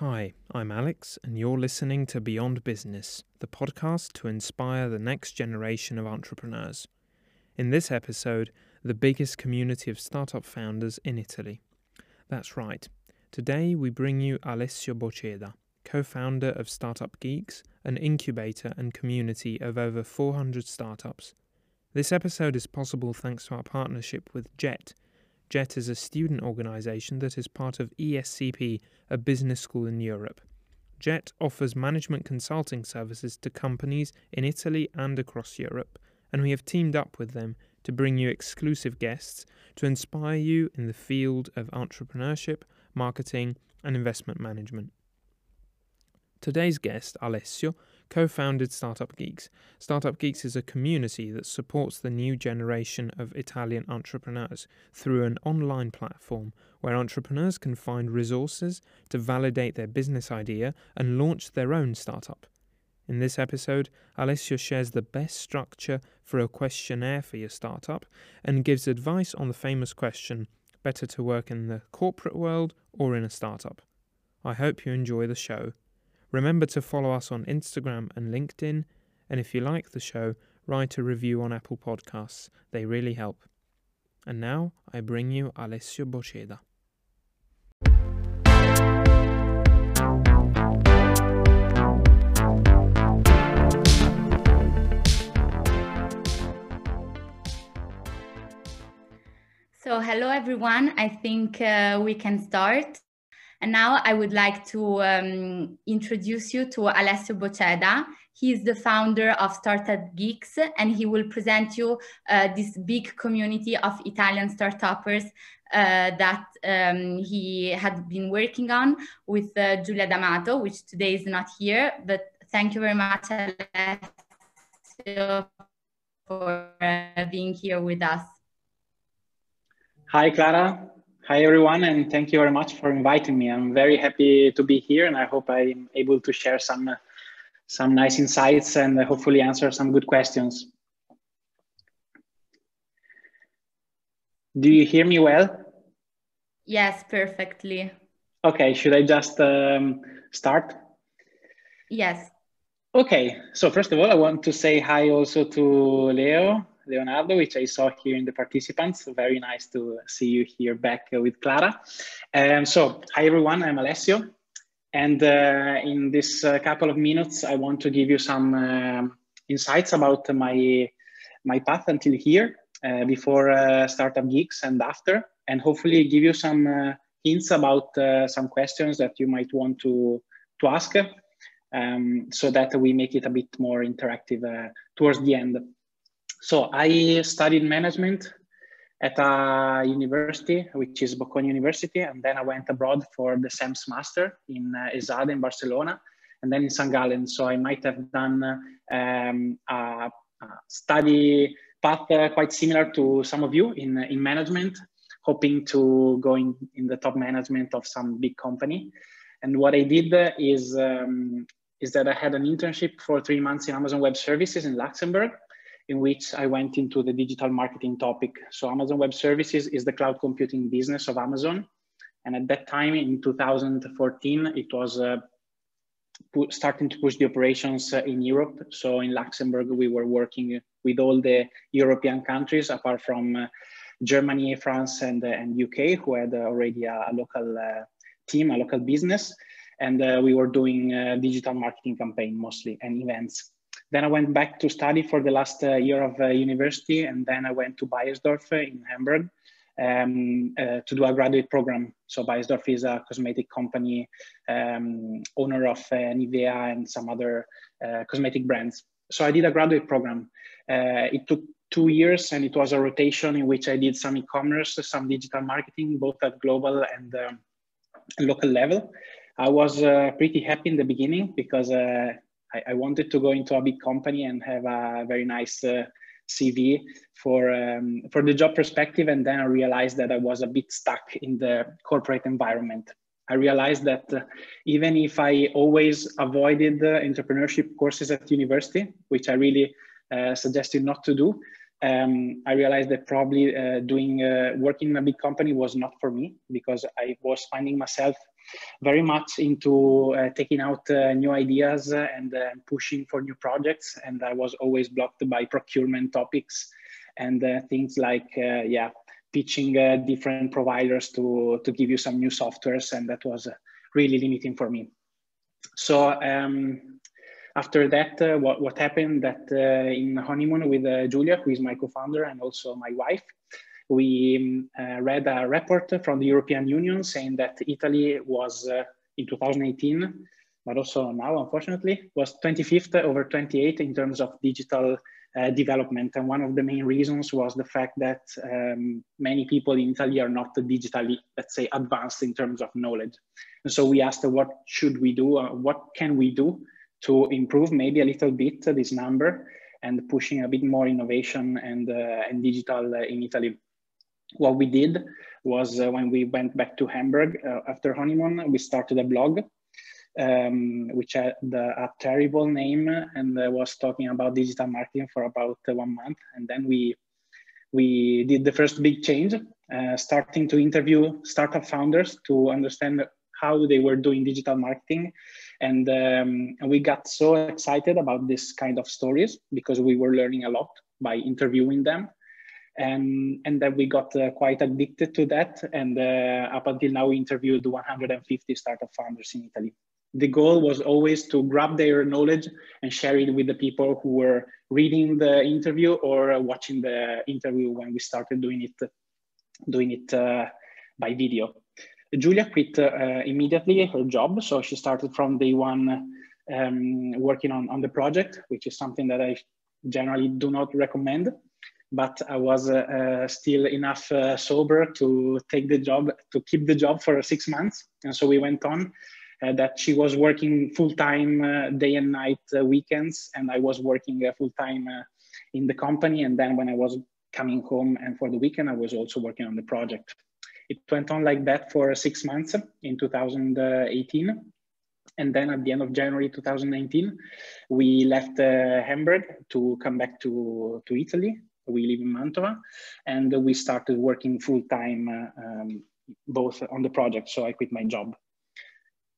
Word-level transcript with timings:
Hi, 0.00 0.34
I'm 0.52 0.70
Alex, 0.70 1.18
and 1.24 1.38
you're 1.38 1.58
listening 1.58 2.04
to 2.08 2.20
Beyond 2.20 2.62
Business, 2.64 3.24
the 3.38 3.46
podcast 3.46 4.12
to 4.12 4.28
inspire 4.28 4.90
the 4.90 4.98
next 4.98 5.32
generation 5.32 5.96
of 5.98 6.06
entrepreneurs. 6.06 6.86
In 7.56 7.70
this 7.70 7.90
episode, 7.90 8.52
the 8.84 8.92
biggest 8.92 9.38
community 9.38 9.90
of 9.90 9.98
startup 9.98 10.44
founders 10.44 11.00
in 11.02 11.18
Italy. 11.18 11.62
That's 12.28 12.58
right. 12.58 12.86
Today, 13.32 13.74
we 13.74 13.88
bring 13.88 14.20
you 14.20 14.38
Alessio 14.42 14.92
Boceda, 14.92 15.54
co 15.82 16.02
founder 16.02 16.50
of 16.50 16.68
Startup 16.68 17.18
Geeks, 17.18 17.62
an 17.82 17.96
incubator 17.96 18.74
and 18.76 18.92
community 18.92 19.58
of 19.62 19.78
over 19.78 20.04
400 20.04 20.66
startups. 20.66 21.32
This 21.94 22.12
episode 22.12 22.54
is 22.54 22.66
possible 22.66 23.14
thanks 23.14 23.46
to 23.46 23.54
our 23.54 23.62
partnership 23.62 24.28
with 24.34 24.54
JET 24.58 24.92
JET 25.48 25.76
is 25.76 25.88
a 25.88 25.94
student 25.94 26.42
organisation 26.42 27.20
that 27.20 27.38
is 27.38 27.46
part 27.46 27.78
of 27.78 27.92
ESCP, 27.98 28.80
a 29.08 29.16
business 29.16 29.60
school 29.60 29.86
in 29.86 30.00
Europe. 30.00 30.40
JET 30.98 31.32
offers 31.40 31.76
management 31.76 32.24
consulting 32.24 32.84
services 32.84 33.36
to 33.36 33.50
companies 33.50 34.12
in 34.32 34.44
Italy 34.44 34.88
and 34.94 35.18
across 35.18 35.58
Europe, 35.58 35.98
and 36.32 36.42
we 36.42 36.50
have 36.50 36.64
teamed 36.64 36.96
up 36.96 37.18
with 37.18 37.32
them 37.32 37.54
to 37.84 37.92
bring 37.92 38.18
you 38.18 38.28
exclusive 38.28 38.98
guests 38.98 39.46
to 39.76 39.86
inspire 39.86 40.36
you 40.36 40.70
in 40.74 40.86
the 40.86 40.92
field 40.92 41.50
of 41.54 41.70
entrepreneurship, 41.70 42.62
marketing, 42.94 43.56
and 43.84 43.94
investment 43.94 44.40
management. 44.40 44.90
Today's 46.40 46.78
guest, 46.78 47.16
Alessio, 47.22 47.76
co 48.08 48.28
founded 48.28 48.72
Startup 48.72 49.14
Geeks. 49.16 49.48
Startup 49.78 50.18
Geeks 50.18 50.44
is 50.44 50.56
a 50.56 50.62
community 50.62 51.30
that 51.30 51.46
supports 51.46 51.98
the 51.98 52.10
new 52.10 52.36
generation 52.36 53.10
of 53.18 53.34
Italian 53.34 53.84
entrepreneurs 53.88 54.66
through 54.92 55.24
an 55.24 55.38
online 55.44 55.90
platform 55.90 56.52
where 56.80 56.96
entrepreneurs 56.96 57.58
can 57.58 57.74
find 57.74 58.10
resources 58.10 58.80
to 59.08 59.18
validate 59.18 59.74
their 59.74 59.86
business 59.86 60.30
idea 60.30 60.74
and 60.96 61.18
launch 61.18 61.52
their 61.52 61.74
own 61.74 61.94
startup. 61.94 62.46
In 63.08 63.20
this 63.20 63.38
episode, 63.38 63.88
Alessio 64.16 64.56
shares 64.56 64.90
the 64.90 65.02
best 65.02 65.36
structure 65.36 66.00
for 66.24 66.40
a 66.40 66.48
questionnaire 66.48 67.22
for 67.22 67.36
your 67.36 67.48
startup 67.48 68.04
and 68.44 68.64
gives 68.64 68.88
advice 68.88 69.34
on 69.34 69.48
the 69.48 69.54
famous 69.54 69.92
question 69.92 70.48
better 70.82 71.06
to 71.06 71.22
work 71.22 71.50
in 71.50 71.66
the 71.66 71.82
corporate 71.92 72.36
world 72.36 72.74
or 72.92 73.16
in 73.16 73.24
a 73.24 73.30
startup. 73.30 73.82
I 74.44 74.54
hope 74.54 74.84
you 74.84 74.92
enjoy 74.92 75.26
the 75.26 75.34
show. 75.34 75.72
Remember 76.32 76.66
to 76.66 76.82
follow 76.82 77.12
us 77.12 77.30
on 77.30 77.44
Instagram 77.44 78.10
and 78.16 78.34
LinkedIn, 78.34 78.84
and 79.30 79.40
if 79.40 79.54
you 79.54 79.60
like 79.60 79.90
the 79.90 80.00
show, 80.00 80.34
write 80.66 80.98
a 80.98 81.02
review 81.02 81.40
on 81.40 81.52
Apple 81.52 81.76
Podcasts. 81.76 82.48
They 82.72 82.84
really 82.84 83.14
help. 83.14 83.44
And 84.26 84.40
now 84.40 84.72
I 84.92 85.00
bring 85.00 85.30
you 85.30 85.52
Alessio 85.54 86.04
Boceda. 86.04 86.58
So, 99.78 100.00
hello 100.00 100.28
everyone. 100.28 100.92
I 100.98 101.08
think 101.08 101.60
uh, 101.60 102.00
we 102.02 102.14
can 102.14 102.40
start. 102.40 102.98
And 103.60 103.72
now 103.72 104.00
I 104.04 104.12
would 104.12 104.32
like 104.32 104.66
to 104.66 105.02
um, 105.02 105.78
introduce 105.86 106.52
you 106.52 106.68
to 106.70 106.88
Alessio 106.88 107.36
Boceda. 107.36 108.04
He 108.32 108.52
is 108.52 108.64
the 108.64 108.74
founder 108.74 109.30
of 109.30 109.54
Startup 109.54 110.14
Geeks, 110.14 110.58
and 110.76 110.94
he 110.94 111.06
will 111.06 111.24
present 111.28 111.78
you 111.78 111.98
uh, 112.28 112.48
this 112.54 112.76
big 112.76 113.16
community 113.16 113.76
of 113.78 113.98
Italian 114.04 114.50
startuppers 114.50 115.24
uh, 115.72 116.10
that 116.18 116.44
um, 116.64 117.18
he 117.18 117.70
had 117.70 118.08
been 118.08 118.30
working 118.30 118.70
on 118.70 118.96
with 119.26 119.56
uh, 119.56 119.82
Giulia 119.82 120.06
D'Amato, 120.06 120.58
which 120.58 120.84
today 120.84 121.14
is 121.14 121.26
not 121.26 121.46
here. 121.58 121.92
But 122.04 122.30
thank 122.52 122.74
you 122.74 122.82
very 122.82 122.94
much, 122.94 123.30
Alessio, 123.30 125.48
for 126.28 126.68
uh, 126.80 127.24
being 127.30 127.54
here 127.54 127.80
with 127.80 128.02
us. 128.02 128.22
Hi, 130.12 130.30
Clara. 130.30 130.90
Hi, 131.28 131.42
everyone, 131.42 131.82
and 131.82 132.08
thank 132.08 132.30
you 132.30 132.38
very 132.38 132.52
much 132.52 132.74
for 132.74 132.88
inviting 132.88 133.36
me. 133.36 133.50
I'm 133.50 133.74
very 133.74 133.96
happy 133.96 134.52
to 134.52 134.62
be 134.62 134.78
here, 134.78 135.06
and 135.06 135.16
I 135.16 135.24
hope 135.24 135.50
I'm 135.50 135.90
able 135.92 136.20
to 136.20 136.32
share 136.32 136.60
some, 136.60 136.88
some 137.66 137.96
nice 137.96 138.20
insights 138.20 138.76
and 138.76 139.02
hopefully 139.02 139.40
answer 139.40 139.72
some 139.72 139.90
good 139.90 140.06
questions. 140.06 140.66
Do 144.56 144.70
you 144.70 144.86
hear 144.86 145.04
me 145.04 145.18
well? 145.18 145.48
Yes, 146.64 147.02
perfectly. 147.10 147.90
Okay, 148.44 148.74
should 148.74 148.94
I 148.94 149.02
just 149.02 149.40
um, 149.40 150.02
start? 150.30 150.76
Yes. 151.90 152.30
Okay, 152.94 153.36
so 153.52 153.72
first 153.72 153.90
of 153.90 153.98
all, 153.98 154.12
I 154.12 154.14
want 154.14 154.44
to 154.44 154.52
say 154.52 154.78
hi 154.78 155.10
also 155.10 155.42
to 155.42 156.12
Leo 156.12 156.64
Leonardo, 156.86 157.36
which 157.36 157.56
I 157.56 157.64
saw 157.64 157.90
here 158.02 158.16
in 158.16 158.24
the 158.24 158.32
participants. 158.32 159.08
Very 159.14 159.38
nice 159.38 159.66
to 159.68 159.98
see 160.06 160.28
you 160.28 160.46
here 160.56 160.74
back 160.74 161.08
with 161.12 161.40
Clara. 161.40 161.80
Um, 162.32 162.64
so, 162.64 163.02
hi 163.14 163.26
everyone, 163.26 163.62
I'm 163.62 163.78
Alessio. 163.78 164.22
And 164.92 165.22
uh, 165.22 165.76
in 165.84 166.10
this 166.10 166.44
uh, 166.44 166.58
couple 166.58 166.88
of 166.88 166.96
minutes, 166.96 167.44
I 167.44 167.56
want 167.56 167.80
to 167.80 167.90
give 167.90 168.08
you 168.08 168.18
some 168.18 168.54
uh, 168.54 169.02
insights 169.48 169.92
about 169.92 170.32
my, 170.34 170.88
my 171.44 171.58
path 171.58 171.88
until 171.88 172.14
here, 172.14 172.56
uh, 172.84 173.04
before 173.04 173.50
uh, 173.50 173.86
Startup 173.88 174.26
Geeks 174.28 174.62
and 174.62 174.80
after, 174.80 175.24
and 175.48 175.60
hopefully 175.60 176.04
give 176.04 176.22
you 176.22 176.32
some 176.32 176.66
uh, 176.66 176.92
hints 177.24 177.50
about 177.50 177.88
some 178.28 178.48
questions 178.48 178.98
that 178.98 179.18
you 179.18 179.26
might 179.26 179.52
want 179.52 179.78
to, 179.80 180.22
to 180.60 180.68
ask 180.68 180.94
um, 181.74 182.28
so 182.30 182.50
that 182.50 182.74
we 182.80 182.92
make 182.92 183.14
it 183.14 183.26
a 183.26 183.30
bit 183.30 183.48
more 183.58 183.84
interactive 183.84 184.70
towards 184.96 185.20
the 185.22 185.34
end. 185.34 185.58
So 186.46 186.70
I 186.72 187.22
studied 187.22 187.64
management 187.64 188.32
at 189.02 189.18
a 189.18 189.82
university, 189.84 190.68
which 190.74 191.02
is 191.02 191.16
Bocconi 191.16 191.48
University, 191.48 192.02
and 192.02 192.22
then 192.22 192.38
I 192.38 192.42
went 192.42 192.68
abroad 192.68 193.02
for 193.16 193.36
the 193.36 193.48
CEMS 193.48 193.88
Master 193.88 194.38
in 194.48 194.72
uh, 194.72 194.96
ESADE 194.96 195.32
in 195.32 195.40
Barcelona, 195.40 196.00
and 196.44 196.52
then 196.52 196.62
in 196.62 196.70
St. 196.70 196.92
Gallen. 196.92 197.26
So 197.26 197.48
I 197.48 197.56
might 197.56 197.82
have 197.84 198.12
done 198.12 198.44
um, 198.92 199.58
a, 199.68 199.74
a, 199.74 200.46
study 200.68 201.56
path 201.82 202.08
uh, 202.12 202.28
quite 202.28 202.52
similar 202.52 202.92
to 202.92 203.24
some 203.24 203.42
of 203.42 203.52
you 203.52 203.72
in, 203.72 203.98
in 204.04 204.22
management, 204.22 204.78
hoping 205.22 205.66
to 205.66 206.18
go 206.20 206.36
in, 206.36 206.54
in 206.76 206.86
the 206.86 206.96
top 206.96 207.16
management 207.16 207.74
of 207.74 207.84
some 207.88 208.20
big 208.20 208.36
company. 208.36 208.92
And 209.42 209.58
what 209.58 209.74
I 209.74 209.82
did 209.82 210.14
is, 210.38 210.76
um, 210.76 211.44
is 211.80 211.90
that 211.90 212.06
I 212.06 212.12
had 212.12 212.36
an 212.36 212.44
internship 212.44 213.00
for 213.00 213.20
three 213.20 213.40
months 213.40 213.66
in 213.66 213.74
Amazon 213.74 213.98
Web 213.98 214.16
Services 214.16 214.64
in 214.64 214.76
Luxembourg, 214.76 215.32
in 215.88 216.00
which 216.00 216.34
I 216.34 216.46
went 216.46 216.78
into 216.78 217.02
the 217.02 217.12
digital 217.12 217.48
marketing 217.48 217.98
topic. 217.98 218.34
So 218.50 218.70
Amazon 218.70 218.98
Web 218.98 219.14
Services 219.14 219.68
is 219.68 219.84
the 219.84 219.92
cloud 219.92 220.18
computing 220.20 220.68
business 220.68 221.08
of 221.08 221.16
Amazon. 221.16 221.66
And 222.24 222.34
at 222.34 222.48
that 222.48 222.66
time 222.66 222.94
in 222.94 223.22
2014, 223.22 224.52
it 224.56 224.72
was 224.72 224.98
uh, 224.98 225.18
starting 226.50 226.88
to 226.88 226.98
push 226.98 227.16
the 227.16 227.26
operations 227.26 227.92
uh, 227.92 228.02
in 228.04 228.20
Europe. 228.20 228.66
So 228.70 229.00
in 229.00 229.14
Luxembourg, 229.14 229.68
we 229.68 229.86
were 229.86 230.06
working 230.06 230.60
with 230.84 230.98
all 230.98 231.20
the 231.20 231.44
European 231.72 232.22
countries, 232.22 232.70
apart 232.70 233.00
from 233.02 233.36
uh, 233.36 233.46
Germany, 234.02 234.56
France, 234.56 235.02
and, 235.02 235.22
uh, 235.24 235.28
and 235.28 235.60
UK, 235.60 235.98
who 235.98 236.14
had 236.14 236.34
uh, 236.34 236.38
already 236.38 236.84
a, 236.84 237.06
a 237.10 237.12
local 237.14 237.56
uh, 237.56 237.84
team, 238.28 238.50
a 238.50 238.56
local 238.56 238.80
business. 238.80 239.34
And 239.78 240.00
we 240.24 240.32
were 240.32 240.46
doing 240.46 240.88
digital 241.20 241.52
marketing 241.52 241.98
campaign 241.98 242.34
mostly 242.34 242.78
and 242.80 243.02
events. 243.02 243.52
Then 243.92 244.04
I 244.04 244.08
went 244.08 244.32
back 244.32 244.58
to 244.60 244.68
study 244.68 245.02
for 245.02 245.22
the 245.22 245.30
last 245.30 245.62
uh, 245.62 245.76
year 245.76 246.02
of 246.02 246.20
uh, 246.20 246.26
university, 246.26 247.04
and 247.04 247.24
then 247.24 247.46
I 247.46 247.52
went 247.52 247.78
to 247.78 247.86
Beiersdorf 247.86 248.50
in 248.52 248.82
Hamburg 248.90 249.28
um, 249.80 250.54
uh, 250.58 250.80
to 250.86 250.94
do 250.94 251.04
a 251.04 251.12
graduate 251.12 251.50
program. 251.50 251.94
So 252.06 252.24
Beiersdorf 252.24 252.68
is 252.68 252.84
a 252.84 253.04
cosmetic 253.06 253.48
company, 253.48 254.08
um, 254.48 255.22
owner 255.36 255.66
of 255.66 255.78
uh, 255.92 255.96
Nivea 255.96 256.72
and 256.72 256.88
some 256.88 257.08
other 257.08 257.46
uh, 257.84 258.04
cosmetic 258.10 258.46
brands. 258.46 258.84
So 259.12 259.24
I 259.24 259.30
did 259.30 259.44
a 259.44 259.52
graduate 259.52 259.86
program. 259.86 260.30
Uh, 260.68 261.06
it 261.12 261.28
took 261.28 261.42
two 261.70 261.88
years, 261.88 262.32
and 262.32 262.44
it 262.44 262.56
was 262.56 262.72
a 262.72 262.80
rotation 262.80 263.36
in 263.36 263.46
which 263.46 263.68
I 263.68 263.76
did 263.76 263.96
some 263.96 264.16
e-commerce, 264.16 264.78
some 264.82 265.08
digital 265.08 265.42
marketing, 265.42 265.98
both 265.98 266.16
at 266.24 266.40
global 266.40 266.84
and 266.96 267.14
um, 267.14 267.38
local 268.18 268.50
level. 268.50 268.92
I 269.38 269.48
was 269.48 269.80
pretty 270.16 270.40
happy 270.40 270.70
in 270.70 270.76
the 270.76 270.84
beginning 270.84 271.34
because 271.36 271.70
I, 272.54 272.62
I, 272.68 272.74
wanted 272.74 273.10
to 273.10 273.20
go 273.20 273.32
into 273.32 273.56
a 273.56 273.62
big 273.62 273.80
company 273.80 274.24
and 274.24 274.42
have 274.44 274.64
a 274.64 275.04
very 275.06 275.24
nice 275.24 275.62
uh, 275.64 275.84
CV 276.28 276.80
for 277.14 277.52
um, 277.52 278.02
for 278.12 278.22
the 278.22 278.34
job 278.34 278.54
perspective, 278.54 279.08
and 279.08 279.24
then 279.24 279.40
I 279.40 279.44
realized 279.44 279.96
that 279.98 280.12
I 280.12 280.18
was 280.18 280.42
a 280.42 280.46
bit 280.46 280.72
stuck 280.72 281.14
in 281.22 281.38
the 281.38 281.66
corporate 281.84 282.26
environment. 282.26 282.90
I 283.28 283.34
realized 283.34 283.84
that 283.84 284.12
uh, 284.12 284.20
even 284.66 284.96
if 284.96 285.18
I 285.18 285.46
always 285.54 286.14
avoided 286.18 286.80
entrepreneurship 286.80 287.76
courses 287.76 288.10
at 288.10 288.30
university, 288.30 288.94
which 289.08 289.28
I 289.28 289.34
really 289.34 289.74
uh, 290.12 290.34
suggested 290.34 290.84
not 290.84 291.02
to 291.04 291.14
do, 291.14 291.40
um, 291.82 292.42
I 292.46 292.52
realized 292.52 292.88
that 292.90 293.06
probably 293.06 293.54
uh, 293.54 293.80
doing 293.80 294.22
uh, 294.22 294.52
working 294.56 294.90
in 294.90 294.96
a 294.96 295.02
big 295.02 295.18
company 295.18 295.52
was 295.52 295.76
not 295.76 295.92
for 296.00 296.10
me 296.10 296.36
because 296.50 296.84
I 296.98 297.16
was 297.22 297.44
finding 297.50 297.76
myself 297.76 298.16
very 298.82 299.02
much 299.02 299.38
into 299.38 300.14
uh, 300.14 300.30
taking 300.30 300.60
out 300.60 300.88
uh, 300.90 301.12
new 301.12 301.32
ideas 301.32 301.92
and 301.92 302.34
uh, 302.34 302.50
pushing 302.66 303.06
for 303.06 303.22
new 303.22 303.34
projects. 303.34 303.98
And 304.04 304.22
I 304.22 304.32
was 304.32 304.54
always 304.54 304.88
blocked 304.88 305.28
by 305.28 305.44
procurement 305.44 306.12
topics 306.12 306.68
and 307.16 307.42
uh, 307.42 307.60
things 307.68 307.96
like, 307.98 308.28
uh, 308.36 308.62
yeah, 308.62 308.90
pitching 309.32 309.72
different 310.06 310.52
providers 310.52 311.10
to, 311.10 311.60
to 311.64 311.72
give 311.72 311.90
you 311.90 311.98
some 311.98 312.18
new 312.18 312.30
softwares. 312.30 312.92
And 312.92 313.08
that 313.08 313.24
was 313.24 313.48
really 313.94 314.18
limiting 314.18 314.56
for 314.56 314.70
me. 314.70 314.90
So 315.76 316.20
um, 316.22 317.00
after 317.56 317.88
that, 317.88 318.20
uh, 318.20 318.38
what, 318.38 318.60
what 318.60 318.78
happened 318.78 319.22
that 319.22 319.48
uh, 319.50 319.90
in 319.90 320.16
honeymoon 320.16 320.68
with 320.68 320.84
uh, 320.84 321.06
Julia, 321.06 321.36
who 321.36 321.50
is 321.50 321.60
my 321.60 321.74
co-founder 321.74 322.24
and 322.24 322.40
also 322.40 322.74
my 322.76 322.90
wife, 322.92 323.22
we 323.88 324.68
um, 324.78 325.04
read 325.04 325.26
a 325.26 325.46
report 325.46 325.92
from 326.04 326.18
the 326.18 326.26
European 326.26 326.66
Union 326.68 327.02
saying 327.02 327.36
that 327.36 327.58
Italy 327.66 328.18
was 328.24 328.68
in 329.16 329.26
2018, 329.26 330.26
but 330.64 330.76
also 330.76 331.12
now, 331.12 331.42
unfortunately, 331.42 332.10
was 332.14 332.36
25th 332.44 333.02
over 333.02 333.24
28 333.24 333.80
in 333.80 333.94
terms 333.94 334.20
of 334.20 334.38
digital 334.42 334.96
uh, 335.38 335.50
development. 335.50 336.12
And 336.14 336.26
one 336.26 336.42
of 336.42 336.54
the 336.54 336.62
main 336.62 336.84
reasons 336.84 337.32
was 337.32 337.54
the 337.54 337.64
fact 337.64 337.92
that 337.98 338.22
um, 338.42 339.04
many 339.18 339.44
people 339.44 339.74
in 339.74 339.90
Italy 339.90 340.20
are 340.20 340.28
not 340.28 340.54
digitally, 340.56 341.18
let's 341.36 341.54
say, 341.54 341.68
advanced 341.72 342.22
in 342.22 342.34
terms 342.34 342.62
of 342.62 342.70
knowledge. 342.74 343.14
And 343.64 343.72
so 343.72 343.84
we 343.84 344.00
asked, 344.00 344.24
what 344.24 344.48
should 344.66 345.00
we 345.00 345.12
do? 345.12 345.38
Uh, 345.38 345.50
what 345.50 345.80
can 345.96 346.16
we 346.16 346.30
do 346.30 346.60
to 347.02 347.26
improve 347.26 347.70
maybe 347.72 348.00
a 348.00 348.04
little 348.04 348.30
bit 348.30 348.62
this 348.62 348.92
number 348.92 349.48
and 349.82 350.08
pushing 350.08 350.42
a 350.42 350.48
bit 350.48 350.64
more 350.64 350.88
innovation 350.88 351.58
and, 351.58 351.90
uh, 351.90 352.22
and 352.28 352.42
digital 352.42 352.94
uh, 352.94 353.02
in 353.02 353.22
Italy. 353.22 353.56
What 354.38 354.56
we 354.56 354.66
did 354.66 355.04
was 355.44 355.80
uh, 355.80 355.90
when 355.90 356.10
we 356.10 356.24
went 356.24 356.56
back 356.56 356.76
to 356.78 356.86
Hamburg 356.86 357.38
uh, 357.46 357.60
after 357.68 357.94
honeymoon, 357.94 358.50
we 358.50 358.58
started 358.58 358.98
a 358.98 359.04
blog, 359.04 359.40
um, 360.18 360.88
which 360.94 361.12
had 361.12 361.34
a 361.52 361.88
terrible 362.00 362.46
name 362.46 362.88
and 362.88 363.38
uh, 363.38 363.50
was 363.50 363.76
talking 363.76 364.08
about 364.08 364.34
digital 364.34 364.66
marketing 364.66 365.08
for 365.12 365.24
about 365.24 365.58
uh, 365.68 365.74
one 365.74 365.94
month. 365.94 366.18
And 366.34 366.48
then 366.48 366.64
we, 366.66 366.96
we 367.72 368.24
did 368.24 368.44
the 368.44 368.52
first 368.52 368.82
big 368.82 369.02
change, 369.02 369.34
starting 369.96 370.48
to 370.48 370.58
interview 370.58 371.20
startup 371.24 371.64
founders 371.64 372.18
to 372.26 372.50
understand 372.50 373.04
how 373.40 373.66
they 373.66 373.78
were 373.78 373.96
doing 373.96 374.24
digital 374.24 374.56
marketing 374.56 375.12
and, 375.60 375.88
um, 375.88 376.56
and 376.60 376.70
we 376.70 376.80
got 376.80 377.06
so 377.08 377.34
excited 377.34 377.96
about 377.96 378.26
this 378.28 378.52
kind 378.52 378.78
of 378.78 378.86
stories 378.86 379.38
because 379.52 379.80
we 379.80 379.96
were 379.96 380.14
learning 380.14 380.44
a 380.44 380.48
lot 380.48 380.68
by 381.00 381.16
interviewing 381.16 381.82
them 381.82 382.08
and 382.78 383.40
and 383.44 383.60
then 383.60 383.76
we 383.76 383.86
got 383.86 384.14
uh, 384.16 384.30
quite 384.32 384.60
addicted 384.62 385.14
to 385.14 385.26
that 385.26 385.62
and 385.72 385.98
uh, 385.98 386.48
up 386.54 386.66
until 386.66 386.92
now 386.92 387.06
we 387.06 387.16
interviewed 387.16 387.64
150 387.66 388.54
startup 388.54 388.90
founders 388.96 389.30
in 389.34 389.44
italy 389.44 389.74
the 390.14 390.28
goal 390.28 390.60
was 390.60 390.80
always 390.80 391.26
to 391.28 391.42
grab 391.44 391.76
their 391.76 392.04
knowledge 392.04 392.48
and 392.82 392.92
share 392.92 393.18
it 393.18 393.32
with 393.34 393.46
the 393.46 393.54
people 393.54 394.00
who 394.02 394.14
were 394.14 394.46
reading 394.70 395.18
the 395.18 395.42
interview 395.42 395.94
or 395.94 396.40
watching 396.40 396.80
the 396.80 397.22
interview 397.26 397.70
when 397.70 397.92
we 397.92 397.98
started 397.98 398.40
doing 398.40 398.62
it 398.62 398.90
doing 399.70 399.90
it 399.92 400.12
uh, 400.14 400.46
by 400.98 401.14
video 401.14 401.54
Julia 402.16 402.48
quit 402.48 402.78
uh, 402.78 403.22
immediately 403.26 403.84
her 403.86 404.04
job. 404.04 404.42
So 404.42 404.62
she 404.62 404.76
started 404.76 405.14
from 405.14 405.38
day 405.38 405.54
one 405.54 406.12
um, 406.54 407.12
working 407.18 407.50
on, 407.50 407.68
on 407.68 407.80
the 407.80 407.88
project, 407.88 408.40
which 408.48 408.66
is 408.66 408.78
something 408.78 409.08
that 409.08 409.20
I 409.20 409.36
generally 409.88 410.28
do 410.28 410.50
not 410.50 410.74
recommend. 410.74 411.30
But 411.92 412.20
I 412.28 412.36
was 412.36 412.68
uh, 412.68 412.78
uh, 412.78 413.28
still 413.28 413.66
enough 413.66 414.10
uh, 414.10 414.36
sober 414.36 414.86
to 414.92 415.38
take 415.50 415.68
the 415.68 415.78
job, 415.78 416.10
to 416.32 416.40
keep 416.42 416.66
the 416.66 416.74
job 416.74 417.02
for 417.02 417.22
six 417.22 417.46
months. 417.48 417.84
And 418.04 418.14
so 418.14 418.26
we 418.26 418.38
went 418.38 418.64
on. 418.64 418.92
That 419.42 419.78
she 419.78 419.92
was 419.92 420.16
working 420.16 420.70
full 420.70 420.92
time, 420.92 421.78
day 421.78 421.96
and 421.96 422.10
night, 422.10 422.40
weekends, 422.64 423.28
and 423.34 423.50
I 423.50 423.58
was 423.58 423.80
working 423.80 424.28
full 424.38 424.50
time 424.58 424.88
in 425.52 425.66
the 425.66 425.74
company. 425.74 426.24
And 426.24 426.38
then 426.38 426.56
when 426.56 426.70
I 426.70 426.72
was 426.72 426.98
coming 427.34 427.62
home 427.62 427.98
and 428.02 428.18
for 428.18 428.30
the 428.30 428.38
weekend, 428.38 428.70
I 428.70 428.72
was 428.72 428.94
also 428.94 429.20
working 429.20 429.46
on 429.46 429.54
the 429.54 429.62
project. 429.62 430.14
It 430.68 430.78
went 430.90 431.10
on 431.10 431.22
like 431.22 431.44
that 431.44 431.70
for 431.70 431.94
six 431.94 432.24
months 432.24 432.56
in 432.82 432.98
2018. 432.98 434.52
And 435.18 435.34
then 435.34 435.50
at 435.50 435.64
the 435.64 435.72
end 435.72 435.82
of 435.82 435.92
January 435.92 436.28
2019, 436.28 437.16
we 437.70 438.04
left 438.04 438.38
uh, 438.40 438.82
Hamburg 438.82 439.22
to 439.50 439.78
come 439.82 439.98
back 439.98 440.20
to, 440.20 440.82
to 440.86 441.00
Italy. 441.00 441.40
We 441.66 441.86
live 441.86 442.00
in 442.00 442.14
Mantova 442.14 442.58
and 443.06 443.32
we 443.44 443.54
started 443.54 443.96
working 443.96 444.40
full 444.40 444.62
time 444.70 445.08
uh, 445.08 445.42
um, 445.42 445.82
both 446.28 446.62
on 446.70 446.82
the 446.82 446.90
project. 446.90 447.28
So 447.28 447.46
I 447.46 447.52
quit 447.52 447.72
my 447.72 447.84
job. 447.84 448.14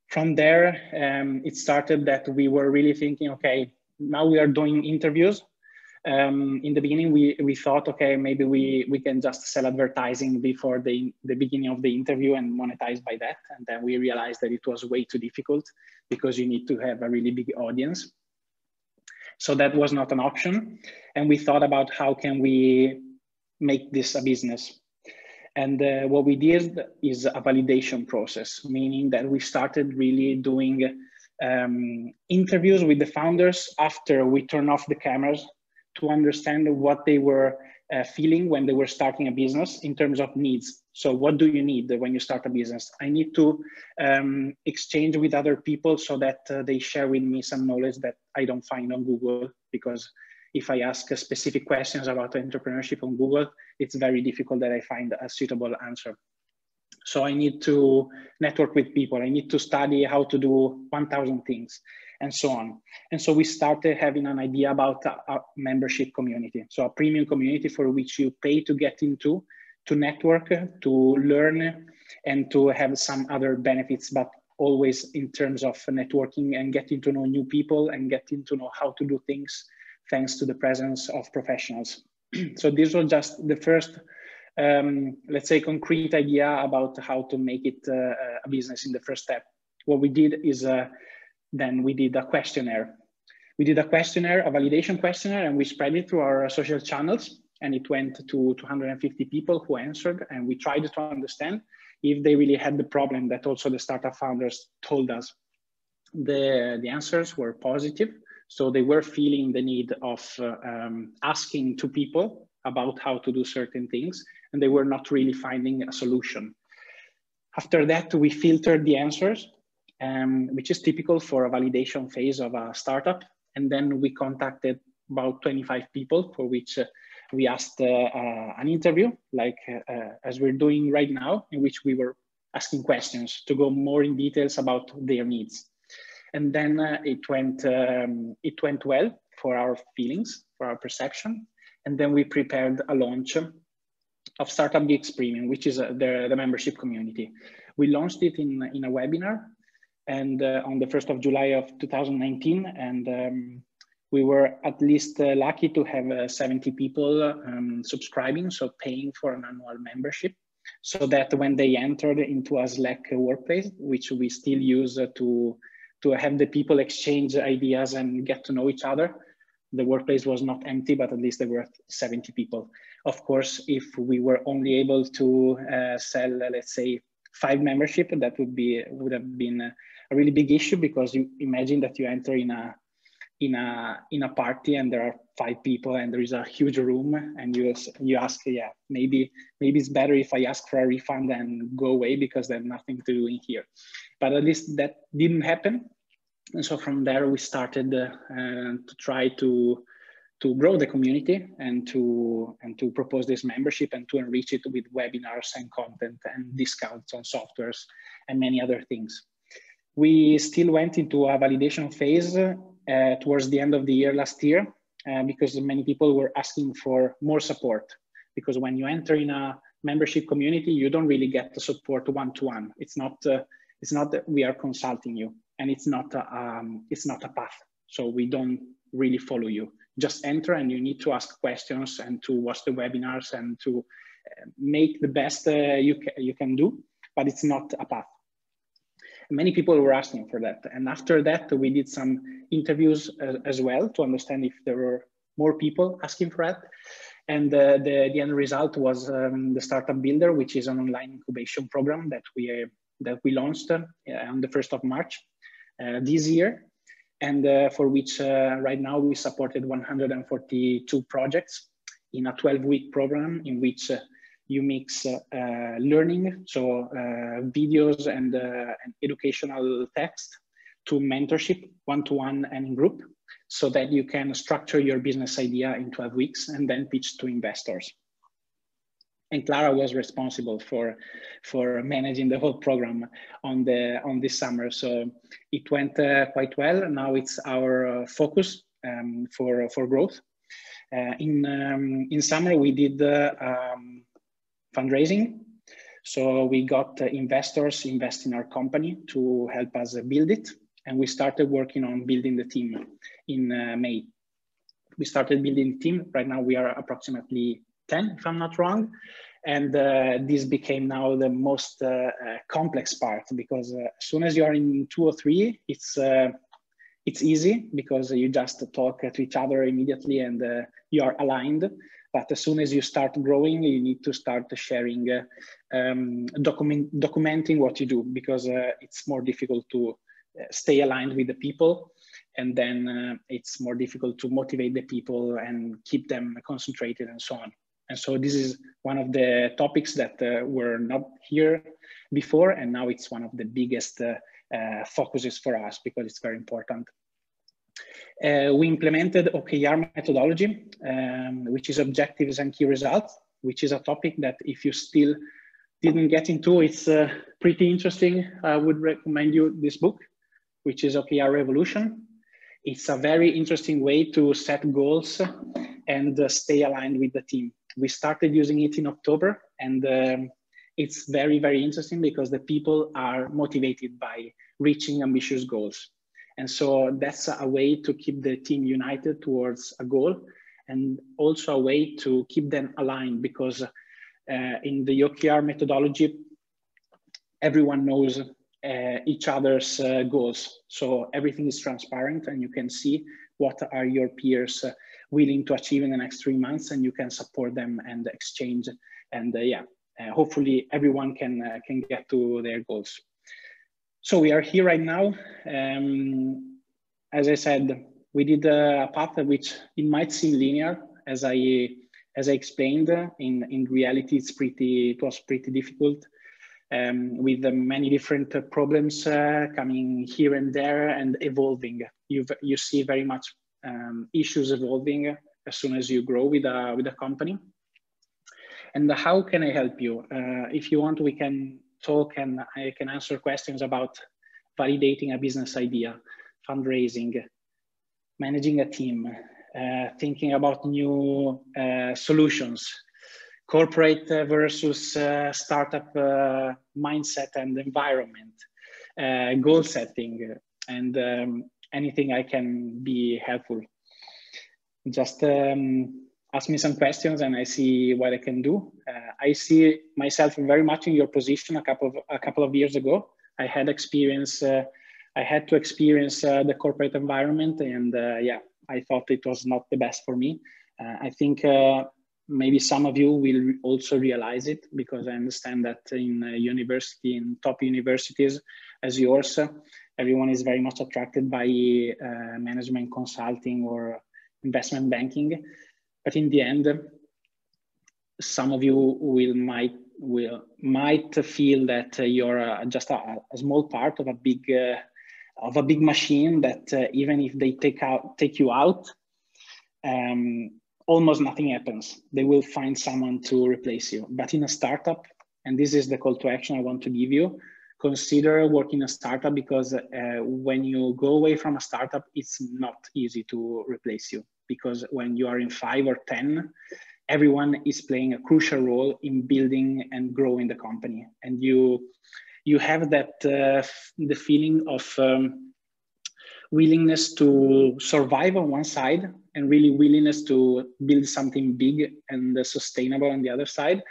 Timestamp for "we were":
2.29-2.71, 131.85-132.17, 154.11-154.55, 173.99-174.41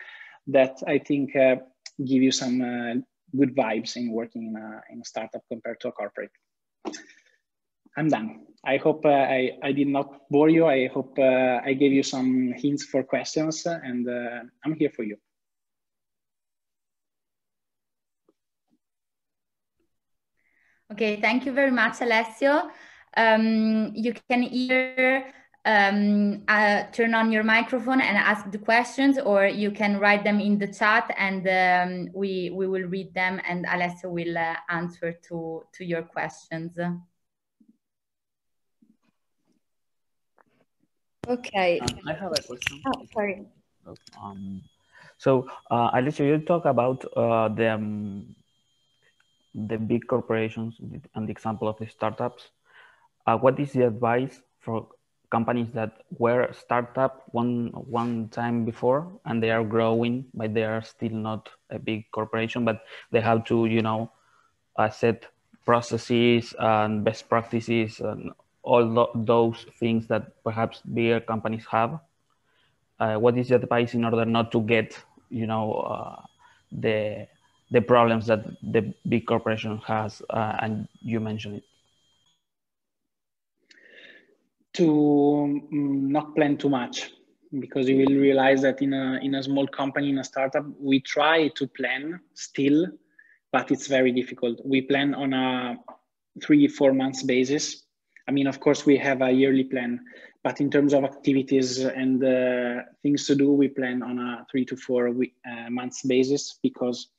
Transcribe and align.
that 0.47 0.77
I 0.87 0.97
think 0.97 1.35
uh, 1.35 1.57
give 2.05 2.21
you 2.23 2.31
some 2.31 2.61
uh, 2.61 2.93
good 3.37 3.55
vibes 3.55 3.95
in 3.95 4.11
working 4.11 4.47
in 4.47 4.55
a, 4.55 4.81
in 4.91 5.01
a 5.01 5.05
startup 5.05 5.41
compared 5.49 5.79
to 5.81 5.89
a 5.89 5.91
corporate. 5.91 6.31
I'm 7.97 8.09
done. 8.09 8.41
I 8.63 8.77
hope 8.77 9.05
uh, 9.05 9.09
I, 9.09 9.57
I 9.63 9.71
did 9.71 9.87
not 9.87 10.29
bore 10.29 10.49
you. 10.49 10.67
I 10.67 10.87
hope 10.87 11.17
uh, 11.17 11.59
I 11.65 11.73
gave 11.73 11.91
you 11.91 12.03
some 12.03 12.53
hints 12.55 12.85
for 12.85 13.03
questions 13.03 13.65
and 13.65 14.07
uh, 14.07 14.43
I'm 14.63 14.75
here 14.75 14.91
for 14.95 15.03
you. 15.03 15.17
Okay, 20.91 21.19
thank 21.19 21.45
you 21.45 21.51
very 21.51 21.71
much, 21.71 22.01
Alessio. 22.01 22.69
Um, 23.17 23.91
you 23.93 24.13
can 24.29 24.43
either 24.43 25.25
um, 25.65 26.43
uh, 26.47 26.83
turn 26.93 27.13
on 27.13 27.31
your 27.31 27.43
microphone 27.43 27.99
and 27.99 28.17
ask 28.17 28.49
the 28.51 28.57
questions, 28.57 29.17
or 29.19 29.47
you 29.47 29.71
can 29.71 29.99
write 29.99 30.23
them 30.23 30.39
in 30.39 30.57
the 30.57 30.67
chat, 30.67 31.13
and 31.17 31.45
um, 31.47 32.09
we 32.13 32.51
we 32.51 32.67
will 32.67 32.87
read 32.87 33.13
them, 33.13 33.41
and 33.45 33.65
Alessio 33.65 34.09
will 34.09 34.37
uh, 34.37 34.55
answer 34.69 35.11
to 35.27 35.63
to 35.73 35.83
your 35.83 36.03
questions. 36.03 36.77
Okay. 41.27 41.79
Um, 41.79 41.99
I 42.07 42.13
have 42.13 42.31
a 42.31 42.41
question. 42.41 42.81
Oh, 42.87 43.05
sorry. 43.13 43.45
Um, 44.21 44.61
so, 45.17 45.49
uh, 45.71 45.89
Alessio, 45.93 46.25
you 46.25 46.39
talk 46.39 46.65
about 46.65 47.03
uh, 47.15 47.49
the 47.49 47.73
um, 47.73 48.35
the 49.55 49.77
big 49.77 50.07
corporations 50.07 50.75
and 51.15 51.27
the 51.27 51.31
example 51.31 51.67
of 51.67 51.77
the 51.77 51.87
startups. 51.87 52.49
Uh, 53.25 53.37
what 53.37 53.59
is 53.59 53.73
the 53.73 53.87
advice 53.87 54.41
for 54.59 54.87
companies 55.29 55.73
that 55.73 56.03
were 56.17 56.49
startup 56.53 57.23
one 57.31 57.67
one 57.73 58.29
time 58.29 58.63
before 58.63 59.11
and 59.25 59.43
they 59.43 59.51
are 59.51 59.63
growing, 59.63 60.25
but 60.33 60.53
they 60.53 60.63
are 60.63 60.81
still 60.81 61.11
not 61.11 61.49
a 61.69 61.79
big 61.79 62.09
corporation, 62.11 62.63
but 62.63 62.83
they 63.11 63.19
have 63.19 63.43
to, 63.45 63.65
you 63.65 63.81
know, 63.81 64.11
uh, 64.77 64.89
set 64.89 65.25
processes 65.65 66.55
and 66.59 67.03
best 67.03 67.27
practices 67.27 67.99
and 67.99 68.31
all 68.67 69.09
those 69.15 69.65
things 69.79 70.07
that 70.07 70.43
perhaps 70.43 70.81
bigger 70.81 71.19
companies 71.21 71.65
have. 71.71 71.99
Uh, 72.99 73.15
what 73.15 73.37
is 73.37 73.49
the 73.49 73.55
advice 73.55 73.93
in 73.93 74.03
order 74.05 74.25
not 74.25 74.51
to 74.51 74.61
get, 74.61 74.97
you 75.29 75.47
know, 75.47 75.73
uh, 75.73 76.21
the 76.71 77.27
the 77.71 77.81
problems 77.81 78.27
that 78.27 78.43
the 78.73 78.93
big 79.07 79.25
corporation 79.25 79.77
has, 79.85 80.21
uh, 80.29 80.57
and 80.61 80.87
you 81.01 81.19
mentioned 81.19 81.57
it? 81.57 81.63
To 84.73 84.87
um, 85.71 86.11
not 86.11 86.35
plan 86.35 86.57
too 86.57 86.69
much, 86.69 87.11
because 87.59 87.89
you 87.89 87.97
will 87.97 88.19
realize 88.21 88.61
that 88.61 88.81
in 88.81 88.93
a 88.93 89.19
in 89.21 89.35
a 89.35 89.43
small 89.43 89.67
company, 89.67 90.09
in 90.09 90.19
a 90.19 90.23
startup, 90.23 90.65
we 90.79 90.99
try 91.01 91.49
to 91.55 91.67
plan 91.67 92.19
still, 92.33 92.87
but 93.51 93.71
it's 93.71 93.87
very 93.87 94.11
difficult. 94.11 94.59
We 94.65 94.81
plan 94.81 95.15
on 95.15 95.33
a 95.33 95.77
three 96.43 96.67
four 96.67 96.93
months 96.93 97.23
basis. 97.23 97.86
I 98.27 98.31
mean, 98.31 98.47
of 98.47 98.59
course, 98.59 98.85
we 98.85 98.97
have 98.97 99.21
a 99.21 99.31
yearly 99.31 99.63
plan, 99.63 100.01
but 100.43 100.59
in 100.59 100.69
terms 100.69 100.93
of 100.93 101.03
activities 101.03 101.79
and 101.79 102.23
uh, 102.23 102.83
things 103.01 103.25
to 103.27 103.35
do, 103.35 103.51
we 103.53 103.69
plan 103.69 104.03
on 104.03 104.19
a 104.19 104.45
three 104.51 104.65
to 104.65 104.75
four 104.75 105.11
week, 105.11 105.33
uh, 105.49 105.69
months 105.69 106.03
basis 106.03 106.59
because 106.61 107.09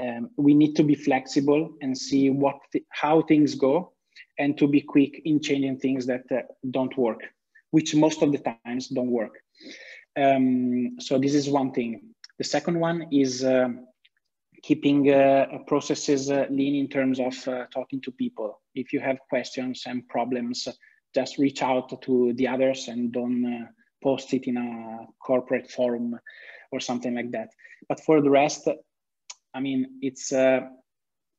um, 0.00 0.30
we 0.36 0.54
need 0.54 0.74
to 0.76 0.82
be 0.82 0.94
flexible 0.94 1.74
and 1.82 1.96
see 1.96 2.30
what 2.30 2.56
th 2.72 2.84
how 2.88 3.22
things 3.22 3.54
go 3.54 3.92
and 4.38 4.56
to 4.56 4.66
be 4.66 4.80
quick 4.80 5.20
in 5.24 5.40
changing 5.40 5.76
things 5.78 6.06
that 6.06 6.24
uh, 6.32 6.40
don't 6.70 6.96
work 6.96 7.20
which 7.70 7.94
most 7.94 8.22
of 8.22 8.32
the 8.32 8.38
times 8.38 8.88
don't 8.88 9.10
work. 9.10 9.38
Um, 10.16 10.96
so 11.00 11.18
this 11.18 11.34
is 11.34 11.48
one 11.48 11.72
thing. 11.72 12.14
The 12.38 12.44
second 12.44 12.78
one 12.78 13.08
is 13.12 13.44
uh, 13.44 13.68
keeping 14.62 15.12
uh, 15.12 15.46
processes 15.66 16.30
uh, 16.30 16.46
lean 16.50 16.74
in 16.74 16.88
terms 16.88 17.18
of 17.18 17.48
uh, 17.48 17.66
talking 17.72 18.00
to 18.02 18.10
people. 18.12 18.60
If 18.74 18.92
you 18.92 19.00
have 19.00 19.18
questions 19.28 19.84
and 19.86 20.06
problems 20.08 20.68
just 21.14 21.38
reach 21.38 21.62
out 21.62 22.02
to 22.02 22.32
the 22.34 22.46
others 22.46 22.88
and 22.88 23.12
don't 23.12 23.44
uh, 23.44 23.66
post 24.02 24.32
it 24.32 24.46
in 24.46 24.56
a 24.56 25.06
corporate 25.24 25.70
forum 25.70 26.18
or 26.72 26.80
something 26.80 27.14
like 27.14 27.32
that. 27.32 27.48
But 27.88 28.00
for 28.00 28.20
the 28.20 28.30
rest 28.30 28.68
I 29.52 29.60
mean, 29.60 29.98
it's 30.00 30.32
uh, 30.32 30.60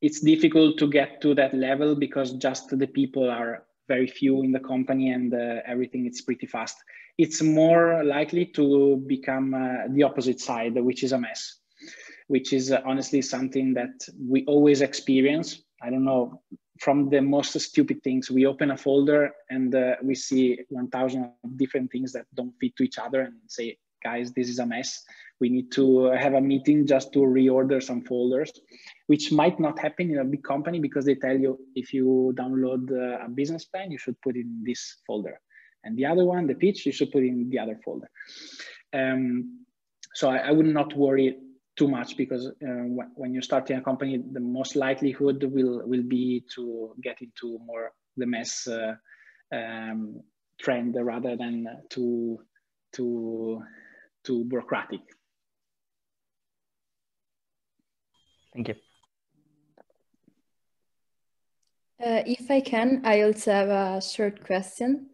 it's 0.00 0.20
difficult 0.20 0.78
to 0.78 0.90
get 0.90 1.20
to 1.22 1.34
that 1.34 1.54
level 1.54 1.94
because 1.94 2.32
just 2.32 2.76
the 2.78 2.86
people 2.86 3.30
are 3.30 3.64
very 3.88 4.06
few 4.06 4.42
in 4.42 4.52
the 4.52 4.60
company 4.60 5.10
and 5.10 5.32
uh, 5.32 5.62
everything 5.66 6.06
is 6.06 6.20
pretty 6.20 6.46
fast. 6.46 6.76
It's 7.18 7.42
more 7.42 8.04
likely 8.04 8.46
to 8.46 9.02
become 9.06 9.52
the 9.90 10.02
opposite 10.02 10.40
side, 10.40 10.74
which 10.74 11.04
is 11.04 11.12
a 11.12 11.18
mess, 11.18 11.58
which 12.32 12.52
is 12.52 12.72
uh, 12.72 12.80
honestly 12.90 13.22
something 13.22 13.74
that 13.74 13.94
we 14.32 14.44
always 14.46 14.80
experience. 14.80 15.62
I 15.82 15.90
don't 15.90 16.04
know, 16.04 16.42
from 16.80 17.10
the 17.10 17.20
most 17.20 17.58
stupid 17.60 18.02
things, 18.02 18.30
we 18.30 18.46
open 18.46 18.70
a 18.70 18.76
folder 18.76 19.22
and 19.50 19.74
uh, 19.74 19.96
we 20.02 20.14
see 20.14 20.58
1,000 20.68 21.30
different 21.56 21.92
things 21.92 22.12
that 22.12 22.26
don't 22.34 22.54
fit 22.60 22.74
to 22.76 22.84
each 22.84 22.98
other 22.98 23.20
and 23.20 23.34
say, 23.46 23.76
guys, 24.02 24.32
this 24.32 24.48
is 24.48 24.58
a 24.58 24.66
mess 24.66 25.04
we 25.42 25.48
need 25.48 25.72
to 25.72 26.04
have 26.24 26.34
a 26.34 26.40
meeting 26.40 26.86
just 26.86 27.12
to 27.12 27.18
reorder 27.18 27.82
some 27.82 28.02
folders, 28.02 28.52
which 29.08 29.32
might 29.32 29.58
not 29.58 29.76
happen 29.76 30.08
in 30.12 30.18
a 30.18 30.24
big 30.24 30.44
company 30.44 30.78
because 30.78 31.04
they 31.04 31.16
tell 31.16 31.36
you 31.36 31.58
if 31.74 31.92
you 31.92 32.32
download 32.38 32.82
uh, 32.92 33.26
a 33.26 33.28
business 33.28 33.64
plan, 33.64 33.90
you 33.90 33.98
should 33.98 34.18
put 34.22 34.36
it 34.36 34.46
in 34.46 34.62
this 34.64 34.82
folder. 35.04 35.40
And 35.82 35.96
the 35.98 36.06
other 36.06 36.24
one, 36.24 36.46
the 36.46 36.54
pitch, 36.54 36.86
you 36.86 36.92
should 36.92 37.10
put 37.10 37.24
in 37.24 37.50
the 37.50 37.58
other 37.58 37.76
folder. 37.84 38.08
Um, 38.94 39.66
so 40.14 40.30
I, 40.30 40.36
I, 40.48 40.50
would 40.52 40.66
not 40.66 40.96
worry 40.96 41.36
too 41.82 41.88
much 41.88 42.16
because 42.16 42.46
uh, 42.46 42.84
when 43.16 43.32
you're 43.34 43.42
starting 43.50 43.76
a 43.76 43.82
company, 43.82 44.22
the 44.32 44.40
most 44.40 44.76
likelihood 44.76 45.42
will, 45.42 45.82
will 45.84 46.04
be 46.04 46.44
to 46.54 46.94
get 47.02 47.20
into 47.20 47.58
more 47.66 47.92
the 48.16 48.26
mess 48.26 48.68
uh, 48.68 48.94
um, 49.52 50.22
trend 50.60 50.96
rather 51.00 51.36
than 51.36 51.66
to, 51.90 52.38
to, 52.92 53.60
to 54.24 54.44
bureaucratic. 54.44 55.00
Thank 58.54 58.68
you. 58.68 58.74
Uh, 62.04 62.22
if 62.26 62.48
I 62.48 62.60
can, 62.60 63.00
I 63.04 63.22
also 63.22 63.50
have 63.50 63.68
a 63.68 64.00
short 64.00 64.44
question. 64.44 65.10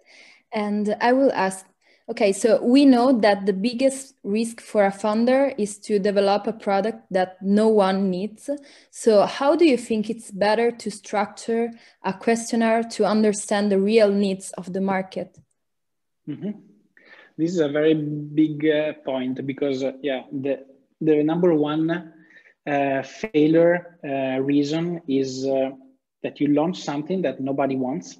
And 0.53 0.97
I 1.01 1.13
will 1.13 1.33
ask, 1.33 1.65
Okay, 2.11 2.33
so 2.33 2.63
we 2.63 2.87
know 2.87 3.13
that 3.21 3.45
the 3.45 3.53
biggest 3.53 4.15
risk 4.23 4.63
for 4.63 4.87
a 4.87 4.91
founder 4.91 5.53
is 5.59 5.79
to 5.81 5.99
develop 5.99 6.47
a 6.47 6.55
product 6.55 7.03
that 7.11 7.37
no 7.43 7.69
one 7.69 8.09
needs. 8.09 8.49
So, 8.91 9.27
how 9.27 9.55
do 9.55 9.67
you 9.67 9.77
think 9.77 10.09
it's 10.09 10.31
better 10.31 10.71
to 10.71 10.91
structure 10.91 11.71
a 12.03 12.15
questionnaire 12.15 12.83
to 12.93 13.05
understand 13.05 13.71
the 13.71 13.79
real 13.79 14.11
needs 14.11 14.53
of 14.53 14.73
the 14.73 14.81
market? 14.81 15.37
Mm-hmm. 16.27 16.53
This 17.37 17.51
is 17.51 17.61
a 17.61 17.69
very 17.69 17.93
big 17.93 18.67
uh, 18.67 18.95
point 19.05 19.47
because, 19.47 19.85
uh, 19.85 19.93
yeah, 20.03 20.23
the, 20.33 20.65
the 21.03 21.23
number 21.23 21.55
one 21.55 22.15
uh, 22.67 23.03
failure 23.03 23.99
uh, 24.03 24.41
reason 24.41 25.03
is 25.09 25.47
uh, 25.47 25.71
that 26.23 26.41
you 26.41 26.49
launch 26.49 26.81
something 26.81 27.21
that 27.23 27.39
nobody 27.39 27.77
wants 27.77 28.17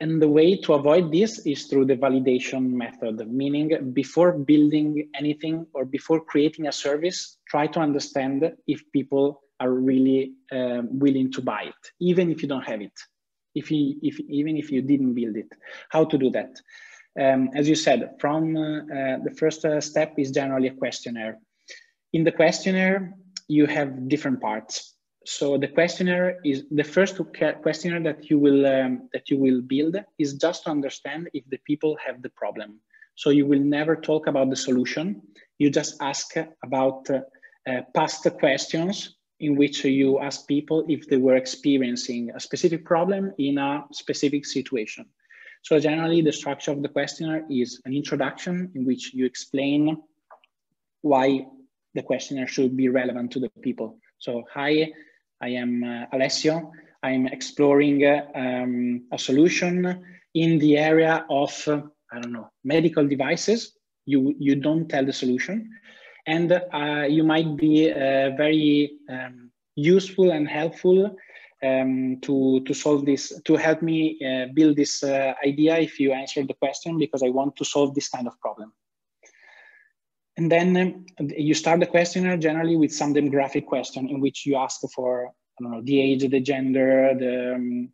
and 0.00 0.20
the 0.20 0.28
way 0.28 0.56
to 0.56 0.72
avoid 0.72 1.12
this 1.12 1.40
is 1.46 1.66
through 1.66 1.84
the 1.84 1.96
validation 1.96 2.70
method, 2.70 3.30
meaning 3.30 3.92
before 3.92 4.32
building 4.32 5.10
anything 5.14 5.66
or 5.74 5.84
before 5.84 6.20
creating 6.24 6.66
a 6.66 6.72
service, 6.72 7.36
try 7.46 7.66
to 7.66 7.80
understand 7.80 8.50
if 8.66 8.82
people 8.92 9.42
are 9.60 9.72
really 9.72 10.32
uh, 10.50 10.80
willing 10.84 11.30
to 11.32 11.42
buy 11.42 11.64
it, 11.64 11.92
even 12.00 12.30
if 12.30 12.40
you 12.42 12.48
don't 12.48 12.66
have 12.66 12.80
it, 12.80 12.98
if 13.54 13.70
you, 13.70 13.96
if, 14.02 14.18
even 14.20 14.56
if 14.56 14.70
you 14.70 14.80
didn't 14.80 15.12
build 15.12 15.36
it. 15.36 15.52
How 15.90 16.06
to 16.06 16.16
do 16.16 16.30
that? 16.30 16.56
Um, 17.20 17.50
as 17.54 17.68
you 17.68 17.74
said, 17.74 18.14
from 18.18 18.56
uh, 18.56 19.18
the 19.22 19.34
first 19.36 19.64
uh, 19.66 19.82
step 19.82 20.14
is 20.16 20.30
generally 20.30 20.68
a 20.68 20.74
questionnaire. 20.74 21.38
In 22.14 22.24
the 22.24 22.32
questionnaire, 22.32 23.12
you 23.48 23.66
have 23.66 24.08
different 24.08 24.40
parts 24.40 24.94
so 25.30 25.56
the 25.56 25.68
questionnaire 25.68 26.40
is 26.44 26.64
the 26.72 26.82
first 26.82 27.20
questionnaire 27.62 28.02
that 28.02 28.28
you 28.28 28.36
will 28.36 28.66
um, 28.66 29.08
that 29.12 29.30
you 29.30 29.38
will 29.38 29.60
build 29.62 29.94
is 30.18 30.34
just 30.34 30.64
to 30.64 30.70
understand 30.70 31.30
if 31.32 31.44
the 31.48 31.58
people 31.58 31.96
have 32.04 32.20
the 32.20 32.30
problem. 32.30 32.80
So 33.14 33.30
you 33.30 33.46
will 33.46 33.60
never 33.60 33.94
talk 33.94 34.26
about 34.26 34.50
the 34.50 34.56
solution. 34.56 35.22
You 35.58 35.70
just 35.70 36.02
ask 36.02 36.34
about 36.64 37.08
uh, 37.08 37.20
uh, 37.64 37.82
past 37.94 38.26
questions 38.40 39.18
in 39.38 39.54
which 39.54 39.84
you 39.84 40.18
ask 40.18 40.48
people 40.48 40.84
if 40.88 41.08
they 41.08 41.16
were 41.16 41.36
experiencing 41.36 42.32
a 42.34 42.40
specific 42.40 42.84
problem 42.84 43.32
in 43.38 43.56
a 43.58 43.84
specific 43.92 44.44
situation. 44.44 45.06
So 45.62 45.78
generally 45.78 46.22
the 46.22 46.32
structure 46.32 46.72
of 46.72 46.82
the 46.82 46.88
questionnaire 46.88 47.44
is 47.48 47.80
an 47.84 47.94
introduction 47.94 48.72
in 48.74 48.84
which 48.84 49.14
you 49.14 49.26
explain 49.26 49.96
why 51.02 51.46
the 51.94 52.02
questionnaire 52.02 52.48
should 52.48 52.76
be 52.76 52.88
relevant 52.88 53.30
to 53.32 53.38
the 53.38 53.50
people. 53.62 54.00
So 54.18 54.42
hi, 54.52 54.92
I 55.40 55.50
am 55.50 55.84
uh, 55.84 56.06
Alessio. 56.12 56.72
I'm 57.02 57.26
exploring 57.26 58.04
uh, 58.04 58.26
um, 58.34 59.06
a 59.10 59.18
solution 59.18 60.04
in 60.34 60.58
the 60.58 60.76
area 60.76 61.24
of, 61.30 61.52
uh, 61.66 61.80
I 62.12 62.20
don't 62.20 62.32
know, 62.32 62.50
medical 62.62 63.06
devices. 63.06 63.72
You, 64.04 64.34
you 64.38 64.56
don't 64.56 64.88
tell 64.88 65.04
the 65.04 65.12
solution. 65.12 65.70
And 66.26 66.52
uh, 66.52 67.06
you 67.08 67.24
might 67.24 67.56
be 67.56 67.90
uh, 67.90 68.30
very 68.36 68.98
um, 69.08 69.50
useful 69.76 70.30
and 70.30 70.46
helpful 70.46 71.16
um, 71.62 72.18
to, 72.22 72.60
to 72.66 72.74
solve 72.74 73.06
this, 73.06 73.32
to 73.44 73.56
help 73.56 73.80
me 73.82 74.18
uh, 74.22 74.52
build 74.54 74.76
this 74.76 75.02
idea 75.02 75.78
if 75.78 75.98
you 75.98 76.12
answer 76.12 76.44
the 76.44 76.54
question, 76.54 76.98
because 76.98 77.22
I 77.22 77.30
want 77.30 77.56
to 77.56 77.64
solve 77.64 77.94
this 77.94 78.08
kind 78.08 78.26
of 78.26 78.38
problem. 78.40 78.72
And 80.40 80.50
then 80.50 81.04
um, 81.20 81.28
you 81.36 81.52
start 81.52 81.80
the 81.80 81.86
questionnaire 81.86 82.38
generally 82.38 82.74
with 82.74 82.94
some 82.94 83.12
demographic 83.12 83.66
question 83.66 84.08
in 84.08 84.20
which 84.22 84.46
you 84.46 84.56
ask 84.56 84.80
for, 84.94 85.26
I 85.26 85.62
don't 85.62 85.70
know, 85.70 85.82
the 85.82 86.00
age, 86.00 86.26
the 86.26 86.40
gender, 86.40 87.14
the 87.14 87.54
um, 87.56 87.90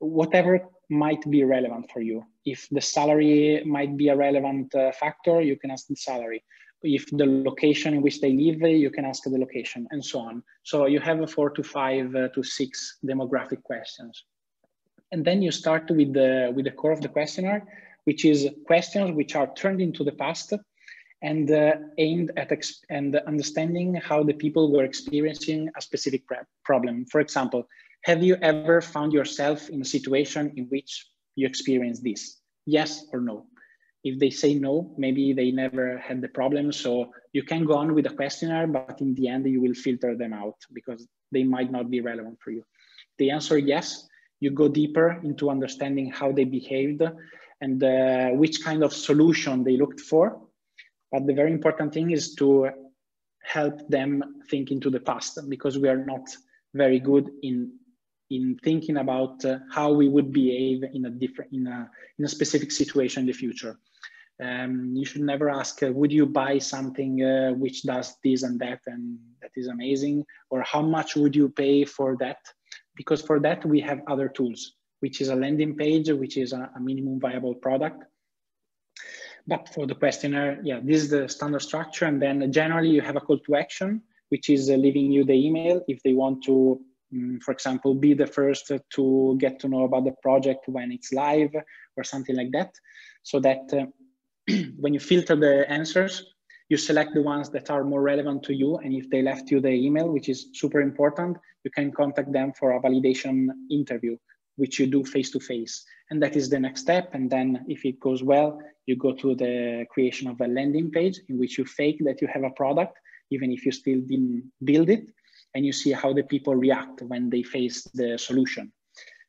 whatever 0.00 0.60
might 0.90 1.22
be 1.30 1.44
relevant 1.44 1.88
for 1.92 2.00
you. 2.00 2.26
If 2.44 2.66
the 2.72 2.80
salary 2.80 3.62
might 3.64 3.96
be 3.96 4.08
a 4.08 4.16
relevant 4.16 4.74
uh, 4.74 4.90
factor, 4.90 5.40
you 5.40 5.56
can 5.56 5.70
ask 5.70 5.86
the 5.86 5.94
salary. 5.94 6.42
If 6.82 7.06
the 7.12 7.26
location 7.26 7.94
in 7.94 8.02
which 8.02 8.20
they 8.20 8.32
live, 8.32 8.60
you 8.84 8.90
can 8.90 9.04
ask 9.04 9.22
the 9.22 9.38
location 9.38 9.86
and 9.92 10.04
so 10.04 10.18
on. 10.18 10.42
So 10.64 10.86
you 10.86 10.98
have 10.98 11.20
a 11.20 11.28
four 11.28 11.50
to 11.50 11.62
five 11.62 12.12
uh, 12.12 12.28
to 12.30 12.42
six 12.42 12.98
demographic 13.04 13.62
questions. 13.62 14.24
And 15.12 15.24
then 15.24 15.42
you 15.42 15.52
start 15.52 15.88
with 15.90 16.12
the, 16.12 16.52
with 16.56 16.64
the 16.64 16.72
core 16.72 16.92
of 16.92 17.02
the 17.02 17.08
questionnaire, 17.08 17.62
which 18.02 18.24
is 18.24 18.48
questions 18.66 19.12
which 19.12 19.36
are 19.36 19.54
turned 19.54 19.80
into 19.80 20.02
the 20.02 20.12
past 20.12 20.52
and 21.22 21.50
uh, 21.50 21.72
aimed 21.98 22.30
at 22.36 22.52
and 22.90 23.16
understanding 23.26 23.94
how 23.94 24.22
the 24.22 24.34
people 24.34 24.72
were 24.72 24.84
experiencing 24.84 25.68
a 25.76 25.80
specific 25.80 26.22
problem. 26.64 27.04
For 27.06 27.20
example, 27.20 27.66
have 28.04 28.22
you 28.22 28.36
ever 28.40 28.80
found 28.80 29.12
yourself 29.12 29.68
in 29.68 29.82
a 29.82 29.84
situation 29.84 30.52
in 30.56 30.66
which 30.66 31.06
you 31.34 31.46
experience 31.46 32.00
this? 32.00 32.40
Yes 32.66 33.04
or 33.12 33.20
no? 33.20 33.46
If 34.04 34.20
they 34.20 34.30
say 34.30 34.54
no, 34.54 34.94
maybe 34.96 35.32
they 35.32 35.50
never 35.50 35.98
had 35.98 36.20
the 36.20 36.28
problem. 36.28 36.72
So 36.72 37.12
you 37.32 37.42
can 37.42 37.64
go 37.64 37.74
on 37.74 37.94
with 37.94 38.06
a 38.06 38.14
questionnaire, 38.14 38.68
but 38.68 39.00
in 39.00 39.14
the 39.14 39.26
end, 39.28 39.46
you 39.46 39.60
will 39.60 39.74
filter 39.74 40.16
them 40.16 40.32
out 40.32 40.54
because 40.72 41.06
they 41.32 41.42
might 41.42 41.72
not 41.72 41.90
be 41.90 42.00
relevant 42.00 42.38
for 42.40 42.52
you. 42.52 42.62
The 43.18 43.30
answer 43.30 43.58
yes, 43.58 44.06
you 44.38 44.52
go 44.52 44.68
deeper 44.68 45.20
into 45.24 45.50
understanding 45.50 46.12
how 46.12 46.30
they 46.30 46.44
behaved 46.44 47.02
and 47.60 47.82
uh, 47.82 48.28
which 48.28 48.62
kind 48.62 48.84
of 48.84 48.92
solution 48.92 49.64
they 49.64 49.76
looked 49.76 50.00
for 50.00 50.40
but 51.10 51.26
the 51.26 51.34
very 51.34 51.52
important 51.52 51.92
thing 51.92 52.10
is 52.10 52.34
to 52.36 52.70
help 53.42 53.88
them 53.88 54.22
think 54.50 54.70
into 54.70 54.90
the 54.90 55.00
past 55.00 55.38
because 55.48 55.78
we 55.78 55.88
are 55.88 56.04
not 56.04 56.28
very 56.74 57.00
good 57.00 57.30
in 57.42 57.72
in 58.30 58.58
thinking 58.62 58.98
about 58.98 59.42
uh, 59.46 59.58
how 59.70 59.90
we 59.90 60.06
would 60.06 60.32
behave 60.32 60.84
in 60.92 61.06
a 61.06 61.10
different 61.10 61.50
in 61.52 61.66
a 61.66 61.90
in 62.18 62.24
a 62.24 62.28
specific 62.28 62.70
situation 62.70 63.22
in 63.22 63.26
the 63.26 63.32
future. 63.32 63.78
Um, 64.40 64.92
you 64.94 65.04
should 65.04 65.22
never 65.22 65.50
ask, 65.50 65.82
uh, 65.82 65.90
would 65.90 66.12
you 66.12 66.24
buy 66.24 66.58
something 66.58 67.24
uh, 67.24 67.50
which 67.54 67.82
does 67.82 68.14
this 68.22 68.44
and 68.44 68.60
that 68.60 68.80
and 68.86 69.18
that 69.42 69.50
is 69.56 69.66
amazing, 69.66 70.24
or 70.50 70.62
how 70.62 70.82
much 70.82 71.16
would 71.16 71.34
you 71.34 71.48
pay 71.48 71.84
for 71.84 72.16
that? 72.18 72.38
Because 72.94 73.20
for 73.20 73.40
that 73.40 73.64
we 73.64 73.80
have 73.80 74.00
other 74.06 74.28
tools, 74.28 74.74
which 75.00 75.20
is 75.20 75.28
a 75.28 75.34
landing 75.34 75.74
page, 75.74 76.08
which 76.10 76.36
is 76.36 76.52
a, 76.52 76.70
a 76.76 76.80
minimum 76.80 77.18
viable 77.18 77.54
product, 77.54 78.04
but 79.48 79.66
for 79.70 79.86
the 79.86 79.94
questionnaire, 79.94 80.60
yeah, 80.62 80.78
this 80.82 81.02
is 81.02 81.08
the 81.08 81.26
standard 81.26 81.62
structure. 81.62 82.04
And 82.04 82.20
then 82.20 82.52
generally 82.52 82.90
you 82.90 83.00
have 83.00 83.16
a 83.16 83.20
call 83.20 83.38
to 83.38 83.56
action, 83.56 84.02
which 84.28 84.50
is 84.50 84.68
uh, 84.68 84.74
leaving 84.74 85.10
you 85.10 85.24
the 85.24 85.32
email 85.32 85.82
if 85.88 86.02
they 86.02 86.12
want 86.12 86.44
to, 86.44 86.78
um, 87.14 87.40
for 87.42 87.52
example, 87.52 87.94
be 87.94 88.12
the 88.12 88.26
first 88.26 88.70
to 88.96 89.36
get 89.40 89.58
to 89.60 89.68
know 89.68 89.84
about 89.84 90.04
the 90.04 90.14
project 90.22 90.68
when 90.68 90.92
it's 90.92 91.14
live 91.14 91.54
or 91.96 92.04
something 92.04 92.36
like 92.36 92.52
that. 92.52 92.74
So 93.22 93.40
that 93.40 93.72
uh, 93.72 93.86
when 94.76 94.92
you 94.92 95.00
filter 95.00 95.34
the 95.34 95.68
answers, 95.70 96.34
you 96.68 96.76
select 96.76 97.14
the 97.14 97.22
ones 97.22 97.48
that 97.50 97.70
are 97.70 97.84
more 97.84 98.02
relevant 98.02 98.42
to 98.42 98.54
you. 98.54 98.76
And 98.76 98.92
if 98.92 99.08
they 99.08 99.22
left 99.22 99.50
you 99.50 99.62
the 99.62 99.70
email, 99.70 100.12
which 100.12 100.28
is 100.28 100.50
super 100.52 100.82
important, 100.82 101.38
you 101.64 101.70
can 101.70 101.90
contact 101.90 102.32
them 102.32 102.52
for 102.52 102.72
a 102.72 102.80
validation 102.82 103.48
interview, 103.70 104.18
which 104.58 104.78
you 104.78 104.86
do 104.86 105.04
face 105.04 105.30
to 105.30 105.40
face. 105.40 105.84
And 106.10 106.22
that 106.22 106.36
is 106.36 106.50
the 106.50 106.58
next 106.58 106.80
step. 106.82 107.14
And 107.14 107.30
then 107.30 107.64
if 107.68 107.84
it 107.84 108.00
goes 108.00 108.22
well, 108.22 108.60
you 108.86 108.96
go 108.96 109.12
to 109.12 109.34
the 109.34 109.86
creation 109.90 110.28
of 110.28 110.40
a 110.40 110.48
landing 110.48 110.90
page 110.90 111.20
in 111.28 111.38
which 111.38 111.58
you 111.58 111.64
fake 111.64 112.00
that 112.04 112.20
you 112.20 112.28
have 112.28 112.42
a 112.42 112.50
product, 112.50 112.98
even 113.30 113.52
if 113.52 113.64
you 113.64 113.72
still 113.72 114.00
didn't 114.00 114.50
build 114.64 114.90
it. 114.90 115.08
And 115.54 115.64
you 115.64 115.72
see 115.72 115.92
how 115.92 116.12
the 116.12 116.24
people 116.24 116.54
react 116.54 117.02
when 117.02 117.30
they 117.30 117.42
face 117.42 117.84
the 117.94 118.18
solution, 118.18 118.72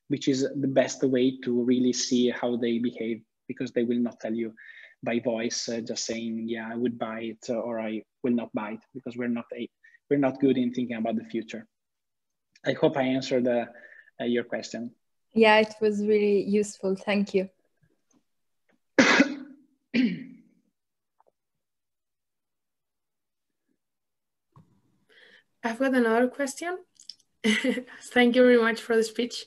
which 0.08 0.28
is 0.28 0.42
the 0.42 0.68
best 0.68 1.04
way 1.04 1.38
to 1.44 1.64
really 1.64 1.94
see 1.94 2.30
how 2.30 2.58
they 2.58 2.80
behave 2.80 3.22
because 3.48 3.72
they 3.72 3.84
will 3.84 4.00
not 4.00 4.20
tell 4.20 4.34
you 4.34 4.54
by 5.04 5.20
voice, 5.20 5.70
uh, 5.70 5.80
just 5.80 6.06
saying, 6.06 6.46
yeah, 6.48 6.70
I 6.72 6.76
would 6.76 6.98
buy 7.00 7.20
it 7.34 7.46
uh, 7.50 7.54
or 7.54 7.80
I 7.80 8.04
will 8.24 8.34
not 8.34 8.54
buy 8.54 8.72
it 8.72 8.84
because 8.94 9.16
we're 9.16 9.28
not, 9.28 9.46
a, 9.56 9.70
we're 10.10 10.18
not 10.18 10.42
good 10.42 10.58
in 10.58 10.74
thinking 10.74 10.98
about 10.98 11.16
the 11.16 11.24
future. 11.24 11.66
I 12.66 12.74
hope 12.74 12.98
I 12.98 13.04
answered 13.04 13.48
uh, 13.48 13.66
uh 14.20 14.26
your 14.26 14.44
question. 14.44 14.92
Yeah, 15.34 15.58
it 15.60 15.74
was 15.80 16.06
really 16.06 16.42
useful. 16.42 16.96
Thank 16.96 17.34
you. 17.34 17.50
I've 25.64 25.80
got 25.80 25.94
another 25.94 26.28
question. 26.28 26.78
Thank 27.46 28.36
you 28.36 28.44
very 28.44 28.58
much 28.58 28.82
for 28.82 28.96
the 28.96 29.04
speech. 29.04 29.46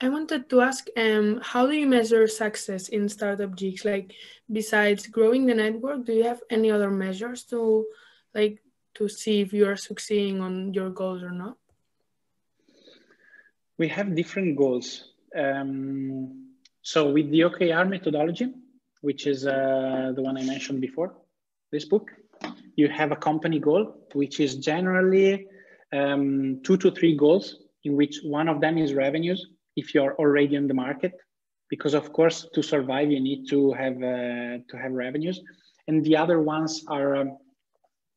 I 0.00 0.08
wanted 0.08 0.50
to 0.50 0.60
ask, 0.60 0.86
um, 0.96 1.40
how 1.42 1.66
do 1.66 1.72
you 1.72 1.86
measure 1.86 2.26
success 2.26 2.88
in 2.88 3.08
Startup 3.08 3.54
Geeks? 3.54 3.84
Like, 3.84 4.12
besides 4.50 5.06
growing 5.06 5.46
the 5.46 5.54
network, 5.54 6.04
do 6.04 6.12
you 6.12 6.24
have 6.24 6.42
any 6.50 6.70
other 6.70 6.90
measures 6.90 7.44
to, 7.44 7.86
like, 8.34 8.60
to 8.94 9.08
see 9.08 9.40
if 9.40 9.52
you 9.52 9.66
are 9.66 9.76
succeeding 9.76 10.40
on 10.40 10.74
your 10.74 10.90
goals 10.90 11.22
or 11.22 11.30
not? 11.30 11.56
We 13.78 13.88
have 13.88 14.14
different 14.14 14.56
goals. 14.56 15.13
Um, 15.36 16.50
so 16.82 17.10
with 17.10 17.30
the 17.30 17.40
OKR 17.40 17.88
methodology, 17.88 18.52
which 19.00 19.26
is 19.26 19.46
uh, 19.46 20.12
the 20.14 20.22
one 20.22 20.36
I 20.36 20.44
mentioned 20.44 20.80
before, 20.80 21.14
this 21.72 21.84
book, 21.84 22.10
you 22.76 22.88
have 22.88 23.12
a 23.12 23.16
company 23.16 23.58
goal, 23.58 24.06
which 24.12 24.40
is 24.40 24.56
generally 24.56 25.46
um, 25.92 26.60
two 26.62 26.76
to 26.78 26.90
three 26.90 27.16
goals, 27.16 27.56
in 27.84 27.96
which 27.96 28.20
one 28.24 28.48
of 28.48 28.60
them 28.60 28.78
is 28.78 28.94
revenues, 28.94 29.46
if 29.76 29.94
you're 29.94 30.14
already 30.16 30.54
in 30.56 30.68
the 30.68 30.74
market. 30.74 31.12
because 31.70 31.94
of 31.94 32.12
course 32.12 32.46
to 32.54 32.62
survive 32.62 33.10
you 33.10 33.20
need 33.20 33.48
to 33.48 33.72
have 33.72 33.96
uh, 33.96 34.58
to 34.68 34.74
have 34.82 34.92
revenues 34.92 35.40
and 35.88 36.04
the 36.04 36.16
other 36.16 36.40
ones 36.40 36.84
are 36.88 37.16
um, 37.16 37.38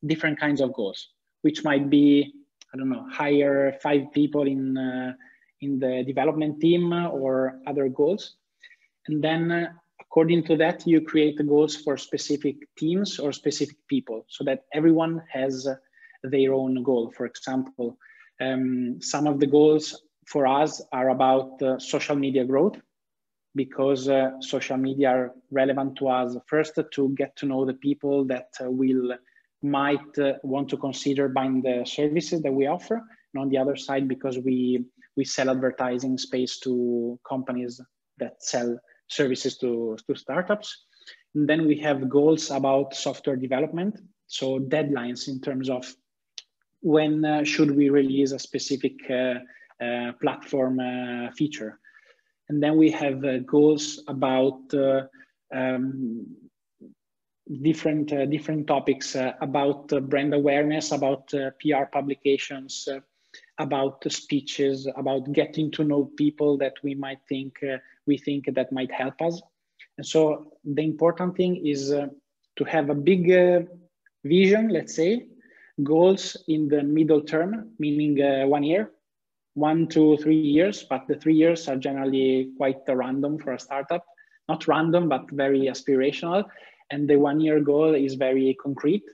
different 0.06 0.38
kinds 0.38 0.60
of 0.60 0.72
goals 0.72 1.08
which 1.42 1.64
might 1.64 1.88
be 1.90 2.32
i 2.72 2.76
don't 2.76 2.90
know 2.90 3.06
hire 3.10 3.76
five 3.82 4.02
people 4.12 4.44
in 4.46 4.76
uh, 4.76 5.12
in 5.60 5.78
the 5.78 6.04
development 6.06 6.60
team 6.60 6.92
or 6.92 7.58
other 7.66 7.88
goals. 7.88 8.36
And 9.06 9.22
then 9.22 9.50
uh, 9.50 9.72
according 10.00 10.44
to 10.44 10.56
that 10.56 10.86
you 10.86 11.00
create 11.00 11.36
the 11.36 11.44
goals 11.44 11.76
for 11.76 11.96
specific 11.96 12.56
teams 12.76 13.18
or 13.18 13.32
specific 13.32 13.76
people 13.88 14.24
so 14.28 14.44
that 14.44 14.64
everyone 14.72 15.22
has 15.32 15.66
their 16.22 16.52
own 16.54 16.82
goal. 16.82 17.12
For 17.16 17.26
example 17.26 17.98
um, 18.40 18.98
some 19.00 19.26
of 19.26 19.40
the 19.40 19.46
goals 19.46 20.02
for 20.26 20.46
us 20.46 20.82
are 20.92 21.10
about 21.10 21.60
uh, 21.62 21.78
social 21.78 22.16
media 22.16 22.44
growth 22.44 22.76
because 23.54 24.08
uh, 24.08 24.30
social 24.40 24.76
media 24.76 25.08
are 25.08 25.32
relevant 25.50 25.96
to 25.96 26.08
us 26.08 26.36
first 26.46 26.78
to 26.92 27.08
get 27.16 27.34
to 27.36 27.46
know 27.46 27.64
the 27.64 27.74
people 27.74 28.24
that 28.26 28.48
uh, 28.60 28.70
will 28.70 29.14
might 29.62 30.18
uh, 30.18 30.34
want 30.44 30.68
to 30.68 30.76
consider 30.76 31.28
buying 31.28 31.62
the 31.62 31.84
services 31.84 32.42
that 32.42 32.52
we 32.52 32.66
offer. 32.66 33.02
And 33.34 33.42
on 33.42 33.48
the 33.48 33.58
other 33.58 33.76
side 33.76 34.06
because 34.06 34.38
we 34.38 34.84
we 35.18 35.24
sell 35.24 35.50
advertising 35.50 36.16
space 36.16 36.60
to 36.60 37.18
companies 37.28 37.80
that 38.18 38.40
sell 38.40 38.78
services 39.08 39.58
to, 39.58 39.98
to 40.06 40.14
startups. 40.14 40.86
And 41.34 41.48
then 41.48 41.66
we 41.66 41.76
have 41.80 42.08
goals 42.08 42.52
about 42.52 42.94
software 42.94 43.36
development. 43.36 43.98
So 44.28 44.60
deadlines 44.60 45.26
in 45.26 45.40
terms 45.40 45.68
of 45.68 45.84
when 46.80 47.24
uh, 47.24 47.42
should 47.42 47.76
we 47.76 47.90
release 47.90 48.30
a 48.30 48.38
specific 48.38 48.94
uh, 49.10 49.40
uh, 49.84 50.12
platform 50.20 50.78
uh, 50.78 51.32
feature. 51.32 51.80
And 52.48 52.62
then 52.62 52.76
we 52.76 52.90
have 52.92 53.24
uh, 53.24 53.38
goals 53.38 54.02
about 54.06 54.60
uh, 54.72 55.02
um, 55.52 56.26
different 57.62 58.08
different 58.30 58.66
topics 58.66 59.16
about 59.40 59.88
brand 60.10 60.34
awareness, 60.34 60.92
about 60.92 61.28
PR 61.60 61.86
publications, 61.90 62.88
about 63.58 64.04
speeches, 64.08 64.86
about 64.96 65.32
getting 65.32 65.70
to 65.72 65.84
know 65.84 66.10
people 66.16 66.56
that 66.58 66.74
we 66.82 66.94
might 66.94 67.18
think 67.28 67.58
uh, 67.62 67.76
we 68.06 68.16
think 68.16 68.46
that 68.54 68.72
might 68.72 68.90
help 68.92 69.20
us. 69.20 69.40
And 69.96 70.06
so 70.06 70.52
the 70.64 70.82
important 70.82 71.36
thing 71.36 71.66
is 71.66 71.92
uh, 71.92 72.06
to 72.56 72.64
have 72.64 72.90
a 72.90 72.94
big 72.94 73.30
uh, 73.30 73.60
vision, 74.24 74.68
let's 74.68 74.94
say, 74.94 75.26
goals 75.82 76.36
in 76.48 76.68
the 76.68 76.82
middle 76.82 77.20
term, 77.22 77.70
meaning 77.78 78.20
uh, 78.22 78.46
one 78.46 78.62
year, 78.62 78.90
one 79.54 79.88
to 79.88 80.16
three 80.18 80.36
years, 80.36 80.76
but 80.78 80.98
the 81.00 81.08
three 81.08 81.28
years 81.28 81.68
are 81.68 81.70
generally 81.70 82.50
quite 82.56 82.76
random 82.88 83.38
for 83.38 83.52
a 83.52 83.58
startup. 83.58 84.04
Not 84.48 84.66
random, 84.66 85.08
but 85.08 85.30
very 85.30 85.62
aspirational. 85.62 86.44
And 86.90 87.08
the 87.08 87.16
one 87.16 87.40
year 87.40 87.60
goal 87.60 87.94
is 87.94 88.14
very 88.14 88.56
concrete. 88.62 89.04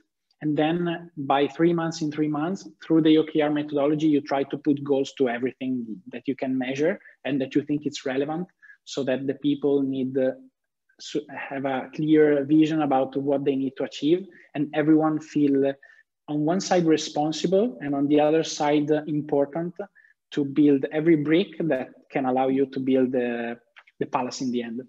And 0.41 0.57
then 0.57 1.11
by 1.17 1.47
three 1.47 1.73
months 1.73 2.01
in 2.01 2.11
three 2.11 2.27
months, 2.27 2.67
through 2.85 3.01
the 3.01 3.15
OKR 3.15 3.53
methodology, 3.53 4.07
you 4.07 4.21
try 4.21 4.43
to 4.43 4.57
put 4.57 4.83
goals 4.83 5.13
to 5.17 5.29
everything 5.29 5.85
that 6.11 6.23
you 6.27 6.35
can 6.35 6.57
measure 6.57 6.99
and 7.23 7.39
that 7.41 7.55
you 7.55 7.61
think 7.61 7.85
it's 7.85 8.05
relevant 8.05 8.47
so 8.83 9.03
that 9.03 9.25
the 9.27 9.33
people 9.35 9.81
need 9.81 10.13
the, 10.13 10.35
have 11.35 11.65
a 11.65 11.89
clear 11.95 12.43
vision 12.45 12.81
about 12.81 13.15
what 13.17 13.43
they 13.43 13.55
need 13.55 13.73
to 13.77 13.83
achieve 13.83 14.27
and 14.53 14.69
everyone 14.73 15.19
feel 15.19 15.73
on 16.27 16.39
one 16.45 16.59
side 16.59 16.85
responsible 16.85 17.77
and 17.81 17.93
on 17.93 18.07
the 18.07 18.19
other 18.19 18.43
side 18.43 18.89
important 19.07 19.73
to 20.31 20.43
build 20.43 20.85
every 20.91 21.15
brick 21.15 21.47
that 21.59 21.89
can 22.11 22.25
allow 22.25 22.47
you 22.47 22.65
to 22.67 22.79
build 22.79 23.11
the, 23.11 23.57
the 23.99 24.05
palace 24.05 24.41
in 24.41 24.51
the 24.51 24.61
end. 24.61 24.81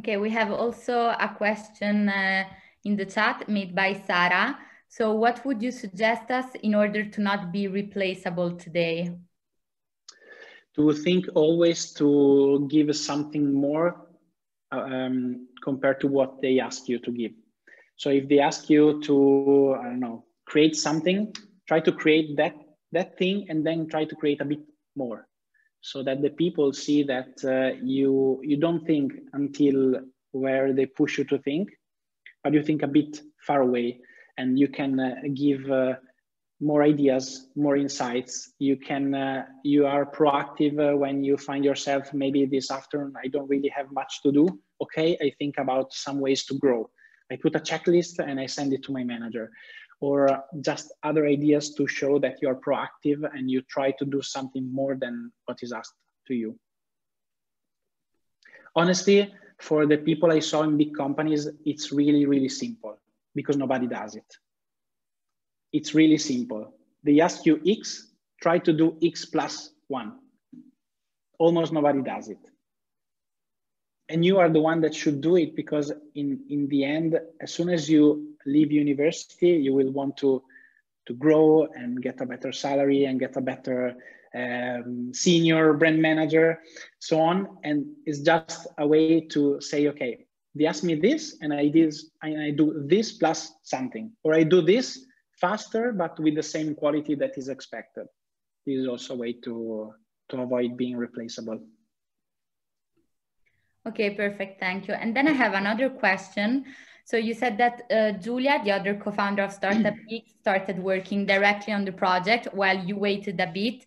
Okay, 0.00 0.16
we 0.16 0.30
have 0.30 0.50
also 0.50 1.08
a 1.08 1.34
question 1.36 2.08
uh, 2.08 2.44
in 2.84 2.96
the 2.96 3.04
chat 3.04 3.46
made 3.50 3.74
by 3.74 3.92
Sarah. 4.06 4.58
So 4.88 5.12
what 5.12 5.44
would 5.44 5.62
you 5.62 5.70
suggest 5.70 6.30
us 6.30 6.46
in 6.62 6.74
order 6.74 7.04
to 7.04 7.20
not 7.20 7.52
be 7.52 7.68
replaceable 7.68 8.56
today? 8.56 9.14
To 10.76 10.94
think 10.94 11.26
always 11.34 11.92
to 12.00 12.66
give 12.70 12.96
something 12.96 13.52
more 13.52 14.06
um, 14.72 15.48
compared 15.62 16.00
to 16.00 16.06
what 16.06 16.40
they 16.40 16.60
ask 16.60 16.88
you 16.88 16.98
to 17.00 17.10
give. 17.12 17.32
So 17.96 18.08
if 18.08 18.26
they 18.26 18.38
ask 18.38 18.70
you 18.70 19.02
to, 19.02 19.76
I 19.78 19.84
don't 19.84 20.00
know, 20.00 20.24
create 20.46 20.76
something, 20.76 21.36
try 21.68 21.80
to 21.80 21.92
create 21.92 22.38
that, 22.38 22.54
that 22.92 23.18
thing 23.18 23.50
and 23.50 23.66
then 23.66 23.86
try 23.86 24.06
to 24.06 24.14
create 24.16 24.40
a 24.40 24.46
bit 24.46 24.60
more 24.96 25.28
so 25.80 26.02
that 26.02 26.22
the 26.22 26.30
people 26.30 26.72
see 26.72 27.02
that 27.04 27.32
uh, 27.44 27.76
you, 27.82 28.40
you 28.42 28.56
don't 28.56 28.86
think 28.86 29.12
until 29.32 30.00
where 30.32 30.72
they 30.72 30.86
push 30.86 31.18
you 31.18 31.24
to 31.24 31.38
think, 31.38 31.70
but 32.44 32.52
you 32.52 32.62
think 32.62 32.82
a 32.82 32.88
bit 32.88 33.20
far 33.46 33.62
away 33.62 34.00
and 34.38 34.58
you 34.58 34.68
can 34.68 35.00
uh, 35.00 35.14
give 35.34 35.70
uh, 35.70 35.94
more 36.60 36.82
ideas, 36.82 37.48
more 37.56 37.76
insights. 37.76 38.52
You 38.58 38.76
can, 38.76 39.14
uh, 39.14 39.46
you 39.64 39.86
are 39.86 40.04
proactive 40.04 40.78
uh, 40.78 40.96
when 40.96 41.24
you 41.24 41.36
find 41.36 41.64
yourself, 41.64 42.12
maybe 42.12 42.44
this 42.44 42.70
afternoon, 42.70 43.14
I 43.22 43.28
don't 43.28 43.48
really 43.48 43.68
have 43.74 43.90
much 43.92 44.22
to 44.22 44.32
do. 44.32 44.46
Okay, 44.82 45.16
I 45.20 45.32
think 45.38 45.56
about 45.58 45.92
some 45.92 46.20
ways 46.20 46.44
to 46.46 46.54
grow. 46.54 46.90
I 47.32 47.36
put 47.36 47.54
a 47.54 47.60
checklist 47.60 48.18
and 48.18 48.40
I 48.40 48.46
send 48.46 48.72
it 48.72 48.82
to 48.84 48.92
my 48.92 49.04
manager 49.04 49.50
or 50.00 50.44
just 50.62 50.92
other 51.02 51.26
ideas 51.26 51.74
to 51.74 51.86
show 51.86 52.18
that 52.18 52.40
you're 52.40 52.54
proactive 52.54 53.22
and 53.34 53.50
you 53.50 53.60
try 53.62 53.90
to 53.92 54.04
do 54.04 54.22
something 54.22 54.72
more 54.72 54.96
than 54.96 55.30
what 55.44 55.58
is 55.62 55.72
asked 55.72 55.94
to 56.26 56.34
you. 56.34 56.58
Honestly, 58.74 59.32
for 59.60 59.84
the 59.86 59.98
people 59.98 60.32
I 60.32 60.40
saw 60.40 60.62
in 60.62 60.78
big 60.78 60.96
companies, 60.96 61.48
it's 61.66 61.92
really, 61.92 62.24
really 62.24 62.48
simple 62.48 62.98
because 63.34 63.56
nobody 63.56 63.86
does 63.86 64.16
it. 64.16 64.36
It's 65.72 65.94
really 65.94 66.18
simple. 66.18 66.72
They 67.04 67.20
ask 67.20 67.44
you 67.44 67.60
X, 67.66 68.08
try 68.40 68.58
to 68.58 68.72
do 68.72 68.96
X 69.02 69.26
plus 69.26 69.70
one. 69.88 70.18
Almost 71.38 71.72
nobody 71.72 72.00
does 72.00 72.28
it. 72.28 72.38
And 74.08 74.24
you 74.24 74.38
are 74.38 74.48
the 74.48 74.60
one 74.60 74.80
that 74.80 74.94
should 74.94 75.20
do 75.20 75.36
it 75.36 75.54
because 75.54 75.92
in, 76.14 76.40
in 76.48 76.66
the 76.68 76.84
end, 76.84 77.20
as 77.40 77.52
soon 77.52 77.68
as 77.68 77.88
you 77.88 78.29
leave 78.46 78.72
university, 78.72 79.50
you 79.50 79.74
will 79.74 79.90
want 79.90 80.16
to, 80.18 80.42
to 81.06 81.14
grow 81.14 81.66
and 81.74 82.02
get 82.02 82.20
a 82.20 82.26
better 82.26 82.52
salary 82.52 83.04
and 83.04 83.20
get 83.20 83.36
a 83.36 83.40
better 83.40 83.96
um, 84.34 85.12
senior 85.12 85.74
brand 85.74 86.00
manager, 86.00 86.60
so 86.98 87.20
on. 87.20 87.58
And 87.64 87.86
it's 88.06 88.20
just 88.20 88.66
a 88.78 88.86
way 88.86 89.20
to 89.32 89.60
say, 89.60 89.88
okay, 89.88 90.26
they 90.54 90.66
ask 90.66 90.82
me 90.84 90.94
this 90.94 91.36
and 91.40 91.52
I, 91.52 91.68
did, 91.68 91.94
and 92.22 92.40
I 92.40 92.50
do 92.50 92.84
this 92.86 93.12
plus 93.12 93.52
something, 93.62 94.12
or 94.24 94.34
I 94.34 94.42
do 94.42 94.62
this 94.62 95.06
faster, 95.40 95.92
but 95.92 96.18
with 96.20 96.34
the 96.34 96.42
same 96.42 96.74
quality 96.74 97.14
that 97.16 97.38
is 97.38 97.48
expected. 97.48 98.06
This 98.66 98.80
is 98.80 98.88
also 98.88 99.14
a 99.14 99.16
way 99.16 99.32
to, 99.44 99.92
to 100.30 100.40
avoid 100.40 100.76
being 100.76 100.96
replaceable. 100.96 101.60
Okay, 103.88 104.10
perfect. 104.10 104.60
Thank 104.60 104.88
you. 104.88 104.94
And 104.94 105.16
then 105.16 105.26
I 105.26 105.32
have 105.32 105.54
another 105.54 105.88
question. 105.88 106.66
So 107.10 107.16
you 107.16 107.34
said 107.34 107.58
that 107.58 107.90
uh, 107.90 108.12
Julia, 108.12 108.60
the 108.62 108.70
other 108.70 108.94
co-founder 108.94 109.42
of 109.42 109.52
Startup 109.52 109.94
Geek, 110.08 110.26
started 110.40 110.78
working 110.78 111.26
directly 111.26 111.72
on 111.72 111.84
the 111.84 111.90
project 111.90 112.46
while 112.52 112.78
you 112.78 112.96
waited 112.96 113.40
a 113.40 113.48
bit. 113.48 113.84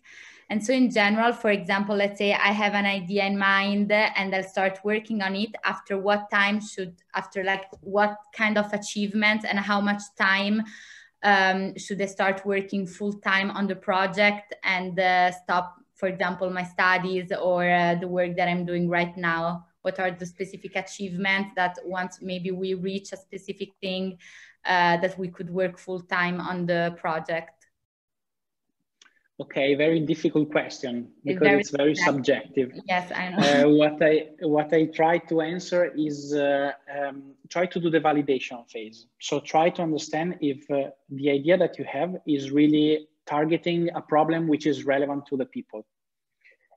And 0.50 0.62
so 0.62 0.74
in 0.74 0.90
general, 0.90 1.32
for 1.32 1.48
example, 1.50 1.96
let's 1.96 2.18
say 2.18 2.34
I 2.34 2.52
have 2.52 2.74
an 2.74 2.84
idea 2.84 3.24
in 3.24 3.38
mind 3.38 3.90
and 3.90 4.34
I'll 4.34 4.42
start 4.42 4.78
working 4.84 5.22
on 5.22 5.34
it. 5.36 5.54
After 5.64 5.96
what 5.96 6.28
time 6.30 6.60
should, 6.60 6.96
after 7.14 7.42
like 7.42 7.64
what 7.80 8.14
kind 8.34 8.58
of 8.58 8.70
achievement 8.74 9.46
and 9.48 9.58
how 9.58 9.80
much 9.80 10.02
time 10.18 10.62
um, 11.22 11.78
should 11.78 12.02
I 12.02 12.06
start 12.06 12.44
working 12.44 12.86
full 12.86 13.14
time 13.14 13.50
on 13.52 13.66
the 13.66 13.76
project 13.76 14.54
and 14.64 15.00
uh, 15.00 15.32
stop, 15.32 15.76
for 15.94 16.10
example, 16.10 16.50
my 16.50 16.64
studies 16.64 17.32
or 17.32 17.70
uh, 17.70 17.94
the 17.94 18.06
work 18.06 18.36
that 18.36 18.48
I'm 18.48 18.66
doing 18.66 18.90
right 18.90 19.16
now? 19.16 19.64
What 19.84 20.00
are 20.00 20.10
the 20.10 20.24
specific 20.24 20.76
achievements 20.76 21.50
that 21.56 21.78
once 21.84 22.18
maybe 22.22 22.50
we 22.50 22.72
reach 22.72 23.12
a 23.12 23.16
specific 23.16 23.68
thing 23.82 24.18
uh, 24.64 24.96
that 24.96 25.18
we 25.18 25.28
could 25.28 25.50
work 25.50 25.78
full 25.78 26.00
time 26.00 26.40
on 26.40 26.64
the 26.64 26.96
project? 26.96 27.50
Okay, 29.40 29.74
very 29.74 30.00
difficult 30.00 30.50
question 30.50 31.08
because 31.24 31.42
it's 31.42 31.48
very, 31.48 31.60
it's 31.60 31.70
very 31.70 31.94
subjective. 31.96 32.70
Yes, 32.86 33.10
I 33.12 33.30
know. 33.30 33.38
Uh, 33.38 33.68
what 33.80 34.00
I 34.00 34.28
what 34.40 34.72
I 34.72 34.84
try 34.86 35.18
to 35.30 35.40
answer 35.40 35.92
is 35.96 36.32
uh, 36.32 36.70
um, 36.96 37.34
try 37.50 37.66
to 37.66 37.80
do 37.80 37.90
the 37.90 38.00
validation 38.00 38.58
phase. 38.70 39.06
So 39.20 39.40
try 39.40 39.70
to 39.70 39.82
understand 39.82 40.38
if 40.40 40.70
uh, 40.70 40.90
the 41.10 41.30
idea 41.30 41.58
that 41.58 41.78
you 41.78 41.84
have 41.84 42.16
is 42.26 42.52
really 42.52 43.08
targeting 43.26 43.90
a 43.94 44.00
problem 44.00 44.46
which 44.46 44.66
is 44.66 44.84
relevant 44.84 45.26
to 45.26 45.36
the 45.36 45.46
people. 45.46 45.84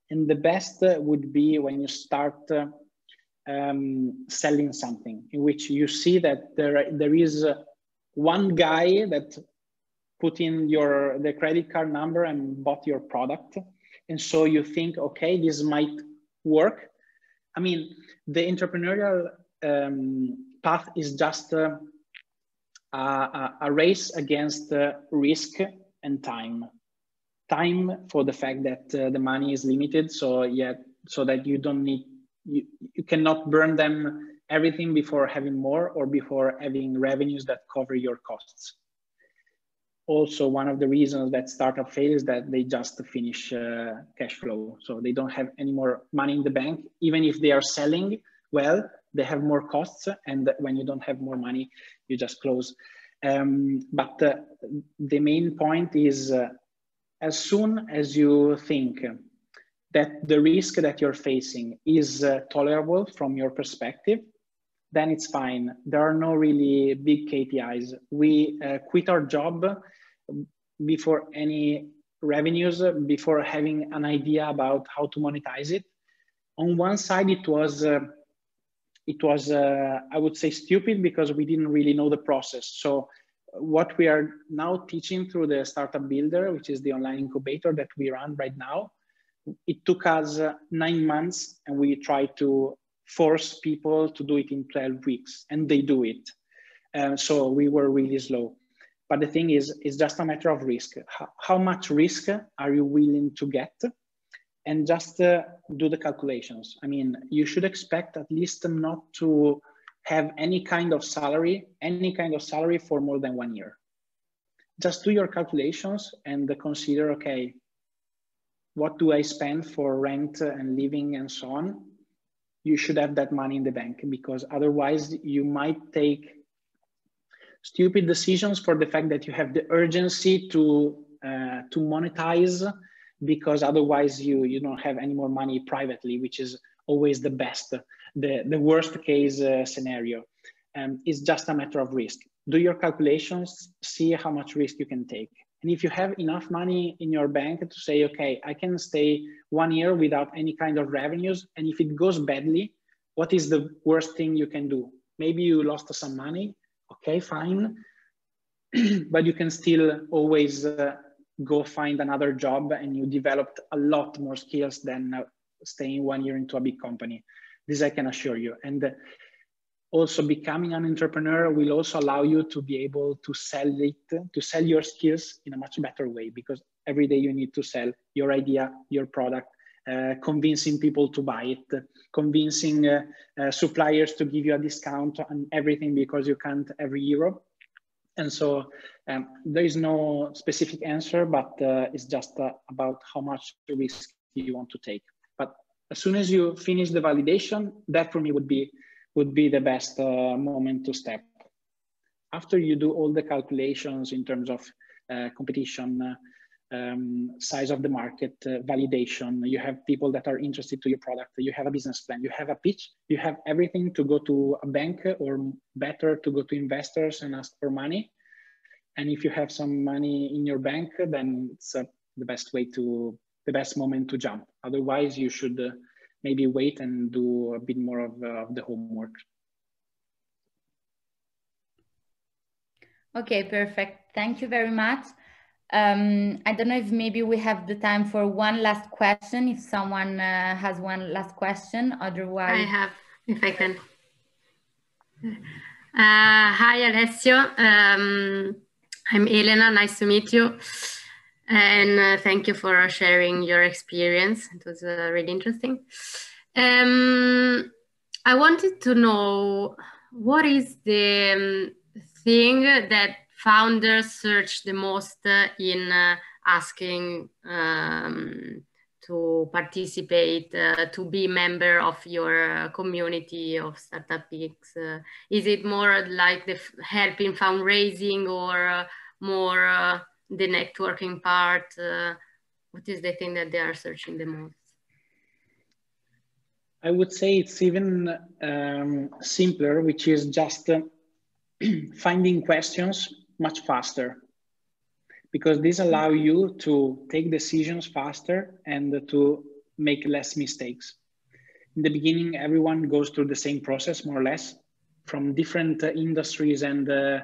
And 0.09 0.27
the 0.27 0.35
best 0.35 0.77
would 0.81 1.31
be 1.31 1.59
when 1.59 1.79
you 1.81 1.87
start 1.87 2.39
uh, 2.49 2.67
um, 3.47 4.25
selling 4.29 4.73
something 4.73 5.23
in 5.31 5.41
which 5.41 5.69
you 5.69 5.87
see 5.87 6.19
that 6.19 6.55
there, 6.55 6.87
there 6.91 7.15
is 7.15 7.43
uh, 7.43 7.55
one 8.13 8.55
guy 8.55 9.05
that 9.05 9.37
put 10.19 10.41
in 10.41 10.67
your 10.67 11.19
the 11.19 11.31
credit 11.33 11.71
card 11.71 11.93
number 11.93 12.23
and 12.23 12.63
bought 12.63 12.85
your 12.87 12.99
product 12.99 13.57
and 14.09 14.19
so 14.19 14.45
you 14.45 14.63
think, 14.63 14.97
okay, 14.97 15.39
this 15.39 15.61
might 15.63 15.99
work. 16.43 16.89
I 17.55 17.59
mean, 17.59 17.95
the 18.27 18.41
entrepreneurial 18.47 19.29
um, 19.63 20.45
path 20.63 20.87
is 20.95 21.15
just 21.15 21.53
uh, 21.53 21.77
a, 22.93 23.53
a, 23.61 23.71
race 23.71 24.11
against 24.15 24.71
uh, 24.71 24.93
risk 25.11 25.59
and 26.03 26.23
time. 26.23 26.65
Time 27.49 28.07
for 28.09 28.23
the 28.23 28.33
fact 28.33 28.63
that 28.63 28.93
uh, 28.93 29.09
the 29.09 29.19
money 29.19 29.53
is 29.53 29.65
limited, 29.65 30.11
so 30.11 30.43
yet 30.43 30.81
so 31.07 31.23
that 31.25 31.45
you 31.45 31.57
don't 31.57 31.83
need 31.83 32.05
you, 32.47 32.65
you 32.93 33.03
cannot 33.03 33.51
burn 33.51 33.75
them 33.75 34.37
everything 34.49 34.93
before 34.93 35.27
having 35.27 35.57
more 35.57 35.89
or 35.89 36.05
before 36.05 36.57
having 36.61 36.99
revenues 36.99 37.45
that 37.45 37.59
cover 37.73 37.95
your 37.95 38.17
costs. 38.17 38.75
Also, 40.07 40.47
one 40.47 40.69
of 40.69 40.79
the 40.79 40.87
reasons 40.87 41.31
that 41.33 41.49
startup 41.49 41.91
fail 41.91 42.13
is 42.13 42.23
that 42.23 42.49
they 42.49 42.63
just 42.63 43.05
finish 43.07 43.51
uh, 43.51 43.95
cash 44.17 44.35
flow. 44.35 44.77
So 44.81 45.01
they 45.01 45.11
don't 45.11 45.31
have 45.31 45.49
any 45.59 45.73
more 45.73 46.03
money 46.13 46.33
in 46.33 46.43
the 46.43 46.49
bank. 46.49 46.85
Even 47.01 47.25
if 47.25 47.41
they 47.41 47.51
are 47.51 47.61
selling 47.61 48.21
well, 48.53 48.89
they 49.13 49.23
have 49.23 49.43
more 49.43 49.67
costs. 49.67 50.07
And 50.25 50.49
when 50.59 50.77
you 50.77 50.85
don't 50.85 51.03
have 51.03 51.19
more 51.19 51.35
money, 51.35 51.69
you 52.07 52.15
just 52.15 52.41
close. 52.41 52.73
Um, 53.25 53.85
but 53.91 54.21
uh, 54.23 54.35
the 54.97 55.19
main 55.19 55.57
point 55.57 55.93
is 55.95 56.31
uh, 56.31 56.49
as 57.19 57.37
soon 57.37 57.87
as 57.91 58.15
you 58.15 58.57
think 58.57 59.03
that 59.93 60.27
the 60.27 60.39
risk 60.41 60.75
that 60.75 61.01
you're 61.01 61.13
facing 61.13 61.77
is 61.85 62.23
uh, 62.23 62.41
tolerable 62.51 63.05
from 63.15 63.37
your 63.37 63.49
perspective, 63.49 64.19
then 64.91 65.09
it's 65.09 65.27
fine. 65.27 65.75
There 65.85 66.01
are 66.01 66.13
no 66.13 66.33
really 66.33 66.93
big 66.93 67.29
KPIs. 67.29 67.93
We 68.11 68.59
uh, 68.63 68.79
quit 68.89 69.09
our 69.09 69.21
job 69.21 69.65
before 70.85 71.25
any 71.33 71.89
revenues, 72.21 72.81
before 73.05 73.41
having 73.43 73.93
an 73.93 74.05
idea 74.05 74.47
about 74.47 74.87
how 74.95 75.07
to 75.07 75.19
monetize 75.19 75.71
it. 75.71 75.85
On 76.57 76.75
one 76.77 76.97
side, 76.97 77.29
it 77.29 77.47
was, 77.47 77.85
uh, 77.85 77.99
it 79.05 79.21
was 79.23 79.51
uh, 79.51 79.99
I 80.11 80.17
would 80.17 80.35
say, 80.35 80.49
stupid 80.49 81.03
because 81.03 81.31
we 81.31 81.45
didn't 81.45 81.67
really 81.67 81.93
know 81.93 82.09
the 82.09 82.17
process. 82.17 82.67
So 82.67 83.09
what 83.53 83.97
we 83.97 84.07
are 84.07 84.31
now 84.49 84.77
teaching 84.77 85.29
through 85.29 85.47
the 85.47 85.65
Startup 85.65 86.07
Builder, 86.07 86.51
which 86.51 86.69
is 86.69 86.81
the 86.81 86.93
online 86.93 87.19
incubator 87.19 87.73
that 87.73 87.87
we 87.97 88.09
run 88.09 88.35
right 88.35 88.55
now, 88.57 88.91
it 89.67 89.85
took 89.85 90.05
us 90.05 90.39
uh, 90.39 90.53
nine 90.71 91.05
months 91.05 91.59
and 91.67 91.77
we 91.77 91.95
tried 91.95 92.35
to 92.37 92.77
force 93.05 93.59
people 93.59 94.09
to 94.09 94.23
do 94.23 94.37
it 94.37 94.51
in 94.51 94.65
12 94.71 95.05
weeks 95.05 95.45
and 95.49 95.67
they 95.69 95.81
do 95.81 96.03
it. 96.03 96.29
Uh, 96.93 97.15
so 97.15 97.49
we 97.49 97.67
were 97.67 97.89
really 97.89 98.19
slow. 98.19 98.55
But 99.09 99.21
the 99.21 99.27
thing 99.27 99.51
is, 99.51 99.73
it's 99.81 99.97
just 99.97 100.19
a 100.19 100.25
matter 100.25 100.49
of 100.49 100.63
risk. 100.63 100.95
How, 101.07 101.29
how 101.39 101.57
much 101.57 101.89
risk 101.89 102.27
are 102.59 102.73
you 102.73 102.83
willing 102.83 103.31
to 103.37 103.47
get? 103.47 103.73
And 104.65 104.85
just 104.85 105.21
uh, 105.21 105.43
do 105.77 105.87
the 105.87 105.97
calculations. 105.97 106.75
I 106.83 106.87
mean, 106.87 107.15
you 107.29 107.45
should 107.45 107.63
expect 107.63 108.17
at 108.17 108.29
least 108.29 108.67
not 108.67 109.01
to 109.13 109.61
have 110.03 110.31
any 110.37 110.61
kind 110.61 110.93
of 110.93 111.03
salary, 111.03 111.67
any 111.81 112.13
kind 112.13 112.35
of 112.35 112.41
salary 112.41 112.77
for 112.77 112.99
more 112.99 113.19
than 113.19 113.35
one 113.35 113.55
year. 113.55 113.77
Just 114.81 115.03
do 115.05 115.11
your 115.11 115.27
calculations 115.27 116.13
and 116.25 116.53
consider, 116.59 117.11
okay, 117.11 117.53
what 118.77 118.97
do 118.99 119.11
I 119.11 119.21
spend 119.21 119.65
for 119.73 119.99
rent 119.99 120.41
and 120.41 120.75
living 120.75 121.15
and 121.15 121.29
so 121.29 121.51
on? 121.51 121.65
you 122.67 122.77
should 122.77 122.97
have 122.97 123.15
that 123.15 123.31
money 123.31 123.55
in 123.55 123.63
the 123.63 123.71
bank 123.71 124.03
because 124.09 124.43
otherwise 124.51 125.15
you 125.23 125.43
might 125.43 125.79
take 125.93 126.23
stupid 127.61 128.05
decisions 128.05 128.59
for 128.59 128.75
the 128.75 128.85
fact 128.85 129.07
that 129.09 129.25
you 129.25 129.33
have 129.33 129.53
the 129.53 129.65
urgency 129.69 130.47
to 130.49 130.63
uh, 131.29 131.59
to 131.73 131.79
monetize 131.79 132.59
because 133.31 133.63
otherwise 133.63 134.13
you 134.27 134.37
you 134.43 134.59
don't 134.59 134.83
have 134.87 134.97
any 135.05 135.13
more 135.21 135.31
money 135.41 135.57
privately 135.73 136.19
which 136.23 136.39
is 136.45 136.51
always 136.91 137.17
the 137.21 137.35
best 137.43 137.67
the 138.23 138.33
the 138.53 138.59
worst 138.69 138.93
case 139.09 139.41
uh, 139.41 139.65
scenario 139.73 140.19
um, 140.79 140.91
it's 141.05 141.21
just 141.31 141.49
a 141.49 141.55
matter 141.61 141.79
of 141.79 141.93
risk 142.03 142.19
do 142.53 142.57
your 142.65 142.77
calculations 142.85 143.49
see 143.93 144.11
how 144.23 144.31
much 144.39 144.55
risk 144.55 144.75
you 144.81 144.87
can 144.93 145.03
take 145.07 145.33
and 145.63 145.71
if 145.71 145.83
you 145.83 145.89
have 145.89 146.13
enough 146.19 146.51
money 146.51 146.95
in 146.99 147.11
your 147.11 147.27
bank 147.27 147.61
to 147.61 147.79
say, 147.79 148.03
okay, 148.05 148.39
I 148.45 148.53
can 148.53 148.77
stay 148.77 149.25
one 149.49 149.71
year 149.71 149.95
without 149.95 150.29
any 150.35 150.53
kind 150.53 150.77
of 150.77 150.89
revenues. 150.89 151.47
And 151.55 151.67
if 151.67 151.79
it 151.79 151.95
goes 151.95 152.19
badly, 152.19 152.73
what 153.15 153.33
is 153.33 153.49
the 153.49 153.69
worst 153.83 154.15
thing 154.15 154.35
you 154.35 154.45
can 154.47 154.69
do? 154.69 154.91
Maybe 155.17 155.41
you 155.41 155.63
lost 155.63 155.93
some 155.95 156.15
money. 156.15 156.55
Okay, 156.91 157.19
fine. 157.19 157.75
but 159.09 159.25
you 159.25 159.33
can 159.33 159.49
still 159.49 160.01
always 160.11 160.63
uh, 160.65 160.95
go 161.43 161.63
find 161.63 162.01
another 162.01 162.33
job 162.33 162.71
and 162.71 162.95
you 162.95 163.07
developed 163.07 163.59
a 163.71 163.77
lot 163.77 164.19
more 164.19 164.35
skills 164.35 164.81
than 164.81 165.13
uh, 165.13 165.23
staying 165.63 166.03
one 166.03 166.23
year 166.23 166.37
into 166.37 166.57
a 166.57 166.61
big 166.61 166.79
company. 166.79 167.23
This 167.67 167.81
I 167.81 167.89
can 167.89 168.07
assure 168.07 168.37
you. 168.37 168.55
And 168.63 168.83
uh, 168.83 168.89
also 169.91 170.21
becoming 170.21 170.73
an 170.73 170.85
entrepreneur 170.85 171.49
will 171.51 171.71
also 171.71 171.99
allow 171.99 172.23
you 172.23 172.43
to 172.43 172.61
be 172.61 172.83
able 172.83 173.15
to 173.23 173.33
sell 173.33 173.71
it, 173.79 173.95
to 174.33 174.41
sell 174.41 174.63
your 174.63 174.81
skills 174.81 175.39
in 175.45 175.53
a 175.53 175.57
much 175.57 175.81
better 175.81 176.09
way 176.09 176.29
because 176.29 176.61
every 176.87 177.07
day 177.07 177.15
you 177.15 177.33
need 177.33 177.53
to 177.53 177.63
sell 177.63 177.91
your 178.13 178.31
idea, 178.31 178.71
your 178.89 179.05
product, 179.05 179.47
uh, 179.89 180.15
convincing 180.21 180.77
people 180.77 181.07
to 181.07 181.21
buy 181.21 181.43
it, 181.43 181.83
convincing 182.13 182.87
uh, 182.87 183.01
uh, 183.39 183.51
suppliers 183.51 184.13
to 184.13 184.25
give 184.25 184.45
you 184.45 184.55
a 184.55 184.59
discount 184.59 185.19
on 185.29 185.47
everything 185.53 185.95
because 185.95 186.27
you 186.27 186.35
can't 186.35 186.69
every 186.79 187.01
euro. 187.01 187.41
And 188.17 188.31
so 188.31 188.65
um, 189.07 189.27
there 189.45 189.63
is 189.63 189.77
no 189.77 190.31
specific 190.33 190.85
answer, 190.85 191.25
but 191.25 191.61
uh, 191.61 191.87
it's 191.93 192.05
just 192.05 192.37
uh, 192.39 192.49
about 192.69 193.01
how 193.13 193.21
much 193.21 193.55
risk 193.69 194.09
you 194.33 194.55
want 194.55 194.69
to 194.71 194.79
take. 194.79 195.03
But 195.37 195.55
as 195.91 195.99
soon 195.99 196.15
as 196.15 196.29
you 196.29 196.55
finish 196.57 196.89
the 196.89 196.99
validation, 196.99 197.71
that 197.87 198.11
for 198.11 198.19
me 198.19 198.31
would 198.33 198.47
be 198.47 198.71
would 199.17 199.33
be 199.33 199.49
the 199.49 199.59
best 199.59 199.99
uh, 199.99 200.37
moment 200.37 200.85
to 200.85 200.93
step. 200.93 201.23
After 202.31 202.59
you 202.59 202.75
do 202.75 202.91
all 202.91 203.11
the 203.11 203.23
calculations 203.23 204.11
in 204.11 204.23
terms 204.23 204.47
of 204.47 204.61
uh, 205.11 205.29
competition, 205.35 205.89
uh, 206.09 206.15
um, 206.77 207.31
size 207.39 207.71
of 207.71 207.81
the 207.81 207.89
market, 207.89 208.35
uh, 208.45 208.59
validation, 208.73 209.31
you 209.43 209.57
have 209.57 209.83
people 209.87 210.11
that 210.11 210.27
are 210.27 210.37
interested 210.37 210.83
to 210.83 210.89
your 210.89 210.99
product, 210.99 211.31
you 211.39 211.51
have 211.51 211.65
a 211.65 211.71
business 211.71 212.01
plan, 212.01 212.21
you 212.21 212.29
have 212.37 212.49
a 212.49 212.59
pitch, 212.65 212.91
you 213.07 213.17
have 213.17 213.37
everything 213.47 213.91
to 213.95 214.03
go 214.03 214.19
to 214.19 214.55
a 214.61 214.67
bank 214.67 214.99
or 215.17 215.51
better 215.75 216.17
to 216.17 216.29
go 216.29 216.43
to 216.43 216.55
investors 216.55 217.23
and 217.23 217.33
ask 217.33 217.53
for 217.59 217.71
money. 217.71 218.11
And 218.97 219.09
if 219.09 219.23
you 219.23 219.31
have 219.31 219.51
some 219.51 219.83
money 219.83 220.31
in 220.35 220.45
your 220.45 220.59
bank, 220.59 220.91
then 220.99 221.49
it's 221.53 221.73
uh, 221.73 221.85
the 222.17 222.25
best 222.25 222.53
way 222.53 222.65
to, 222.75 223.17
the 223.47 223.53
best 223.53 223.77
moment 223.77 224.11
to 224.11 224.17
jump. 224.19 224.43
Otherwise, 224.63 225.17
you 225.17 225.29
should 225.29 225.57
maybe 226.23 226.47
wait 226.47 226.79
and 226.79 227.11
do 227.11 227.53
a 227.55 227.59
bit 227.59 227.77
more 227.77 227.99
of, 227.99 228.11
uh, 228.21 228.43
of 228.43 228.55
the 228.55 228.61
homework. 228.61 229.13
Okay, 233.15 233.43
perfect. 233.43 234.13
Thank 234.13 234.41
you 234.41 234.47
very 234.47 234.71
much. 234.71 235.05
Um, 235.73 236.39
I 236.45 236.53
don't 236.53 236.69
know 236.69 236.77
if 236.77 236.91
maybe 236.91 237.23
we 237.23 237.37
have 237.39 237.67
the 237.67 237.75
time 237.75 238.05
for 238.05 238.25
one 238.27 238.61
last 238.61 238.89
question, 238.89 239.47
if 239.49 239.59
someone 239.59 240.19
uh, 240.19 240.55
has 240.55 240.79
one 240.79 241.11
last 241.11 241.35
question, 241.35 241.95
otherwise. 241.99 242.61
I 242.61 242.65
have, 242.65 242.91
if 243.27 243.43
I 243.43 243.51
can. 243.51 243.75
Uh, 245.23 246.53
hi, 246.53 246.77
Alessio. 246.89 247.35
Um, 247.57 248.55
I'm 249.11 249.27
Elena, 249.27 249.71
nice 249.71 249.99
to 249.99 250.05
meet 250.05 250.31
you. 250.31 250.59
And 251.47 251.99
uh, 251.99 252.17
thank 252.21 252.47
you 252.47 252.53
for 252.53 252.89
sharing 252.89 253.41
your 253.43 253.63
experience. 253.63 254.49
It 254.53 254.65
was 254.65 254.83
uh, 254.83 255.09
really 255.13 255.31
interesting. 255.31 255.85
Um, 256.55 257.71
I 258.25 258.35
wanted 258.35 258.81
to 258.81 258.95
know 258.95 259.75
what 260.11 260.45
is 260.45 260.77
the 260.83 261.31
um, 261.33 262.01
thing 262.23 262.63
that 262.63 263.15
founders 263.37 264.11
search 264.11 264.63
the 264.63 264.73
most 264.73 265.17
uh, 265.25 265.47
in 265.59 265.89
uh, 265.91 266.15
asking 266.45 267.29
um, 267.47 268.63
to 269.05 269.49
participate, 269.53 270.53
uh, 270.53 270.87
to 270.87 271.05
be 271.05 271.27
member 271.27 271.79
of 271.79 272.05
your 272.05 272.51
uh, 272.51 272.69
community 272.69 273.57
of 273.57 273.77
Startup 273.79 274.25
is 274.31 275.47
it 275.47 275.63
more 275.63 276.05
like 276.09 276.45
the 276.45 276.59
help 276.83 277.21
in 277.21 277.33
fundraising 277.33 278.29
or 278.29 278.85
more 279.21 280.01
the 280.29 280.47
networking 280.47 281.21
part? 281.21 281.77
Uh, 281.77 282.15
what 282.71 282.87
is 282.87 283.01
the 283.01 283.13
thing 283.13 283.33
that 283.35 283.51
they 283.51 283.59
are 283.59 283.73
searching 283.73 284.17
the 284.17 284.25
most? 284.25 284.55
I 286.83 286.91
would 286.91 287.11
say 287.11 287.37
it's 287.37 287.61
even 287.61 288.09
um, 288.41 289.09
simpler, 289.21 289.81
which 289.81 290.07
is 290.07 290.27
just 290.27 290.69
uh, 290.69 290.81
finding 291.97 292.41
questions 292.43 293.13
much 293.39 293.61
faster 293.61 294.17
because 295.31 295.59
this 295.61 295.79
allow 295.79 296.09
you 296.09 296.55
to 296.59 297.05
take 297.09 297.31
decisions 297.31 297.85
faster 297.87 298.59
and 298.65 299.07
to 299.09 299.43
make 299.77 300.07
less 300.07 300.37
mistakes. 300.37 300.95
In 301.75 301.83
the 301.83 301.89
beginning, 301.89 302.35
everyone 302.35 302.83
goes 302.89 303.09
through 303.09 303.27
the 303.27 303.35
same 303.35 303.61
process, 303.61 304.05
more 304.05 304.19
or 304.19 304.23
less, 304.23 304.55
from 305.05 305.35
different 305.35 305.83
uh, 305.83 305.91
industries 305.91 306.63
and 306.63 306.89
uh, 306.89 307.19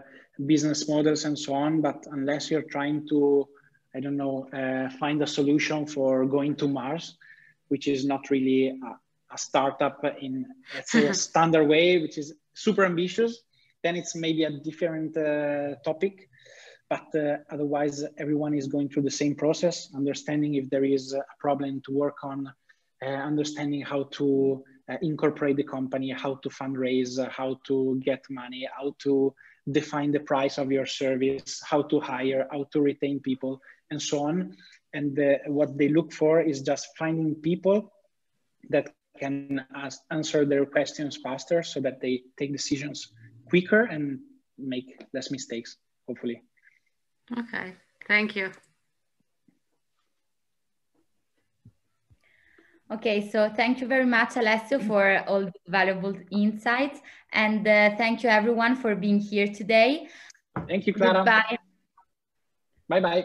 business 0.46 0.88
models 0.90 1.26
and 1.26 1.38
so 1.38 1.54
on. 1.54 1.82
But 1.82 2.06
unless 2.12 2.50
you're 2.50 2.64
trying 2.64 3.08
to 3.10 3.48
I 3.96 4.00
don't 4.00 4.18
know, 4.18 4.48
uh, 4.52 4.90
find 4.98 5.22
a 5.22 5.28
solution 5.28 5.86
for 5.86 6.26
going 6.26 6.56
to 6.56 6.68
Mars, 6.68 7.16
which 7.68 7.88
is 7.88 8.06
not 8.06 8.30
really 8.32 8.70
a, 8.70 9.34
a 9.34 9.38
startup 9.38 10.04
in 10.20 10.46
let's 10.74 10.92
say 10.92 11.06
a 11.08 11.14
standard 11.28 11.66
way, 11.66 12.02
which 12.02 12.18
is 12.18 12.34
super 12.54 12.86
ambitious, 12.86 13.44
then 13.84 13.96
it's 13.96 14.16
maybe 14.16 14.46
a 14.46 14.52
different 14.52 15.16
uh, 15.16 15.76
topic. 15.86 16.30
But 16.90 17.14
uh, 17.16 17.38
otherwise, 17.52 18.04
everyone 18.18 18.54
is 18.54 18.68
going 18.68 18.90
through 18.90 19.04
the 19.04 19.12
same 19.12 19.36
process, 19.36 19.90
understanding 19.96 20.56
if 20.56 20.70
there 20.70 20.84
is 20.84 21.14
a 21.14 21.24
problem 21.40 21.82
to 21.86 21.92
work 21.92 22.18
on, 22.24 22.52
uh, 23.04 23.06
understanding 23.06 23.82
how 23.82 24.04
to 24.12 24.64
uh, 24.90 24.98
incorporate 25.02 25.58
the 25.58 25.64
company, 25.64 26.12
how 26.12 26.36
to 26.36 26.50
fundraise, 26.50 27.20
uh, 27.20 27.30
how 27.30 27.60
to 27.66 28.00
get 28.04 28.24
money, 28.30 28.68
how 28.76 28.96
to 29.00 29.34
define 29.72 30.12
the 30.12 30.20
price 30.20 30.58
of 30.58 30.72
your 30.72 30.86
service, 30.86 31.62
how 31.64 31.82
to 31.84 32.00
hire, 32.00 32.48
how 32.52 32.66
to 32.74 32.82
retain 32.82 33.20
people, 33.20 33.62
and 33.92 34.02
so 34.02 34.26
on. 34.26 34.56
And 34.94 35.16
the, 35.16 35.40
what 35.48 35.78
they 35.78 35.90
look 35.90 36.12
for 36.12 36.42
is 36.42 36.62
just 36.62 36.88
finding 36.98 37.36
people 37.36 37.92
that 38.70 38.94
can 39.20 39.66
ask, 39.76 40.00
answer 40.12 40.46
their 40.46 40.66
questions 40.66 41.18
faster 41.24 41.64
so 41.64 41.80
that 41.82 42.02
they 42.02 42.24
take 42.38 42.52
decisions 42.52 43.12
quicker 43.50 43.84
and 43.84 44.20
make 44.58 45.06
less 45.14 45.32
mistakes, 45.32 45.78
hopefully. 46.08 46.42
Okay, 47.38 47.74
thank 48.08 48.36
you. 48.36 48.52
Okay, 52.94 53.28
so 53.32 53.50
thank 53.50 53.82
you 53.82 53.88
very 53.88 54.06
much, 54.06 54.38
Alessio, 54.38 54.78
for 54.78 55.24
all 55.28 55.46
the 55.46 55.52
valuable 55.68 56.14
insights. 56.30 57.00
And 57.32 57.68
uh, 57.68 57.96
thank 57.98 58.22
you, 58.22 58.30
everyone, 58.30 58.76
for 58.76 58.96
being 58.96 59.20
here 59.20 59.48
today. 59.48 60.08
Thank 60.68 60.86
you, 60.86 60.94
Clara. 60.94 61.24
Bye-bye. 62.88 63.24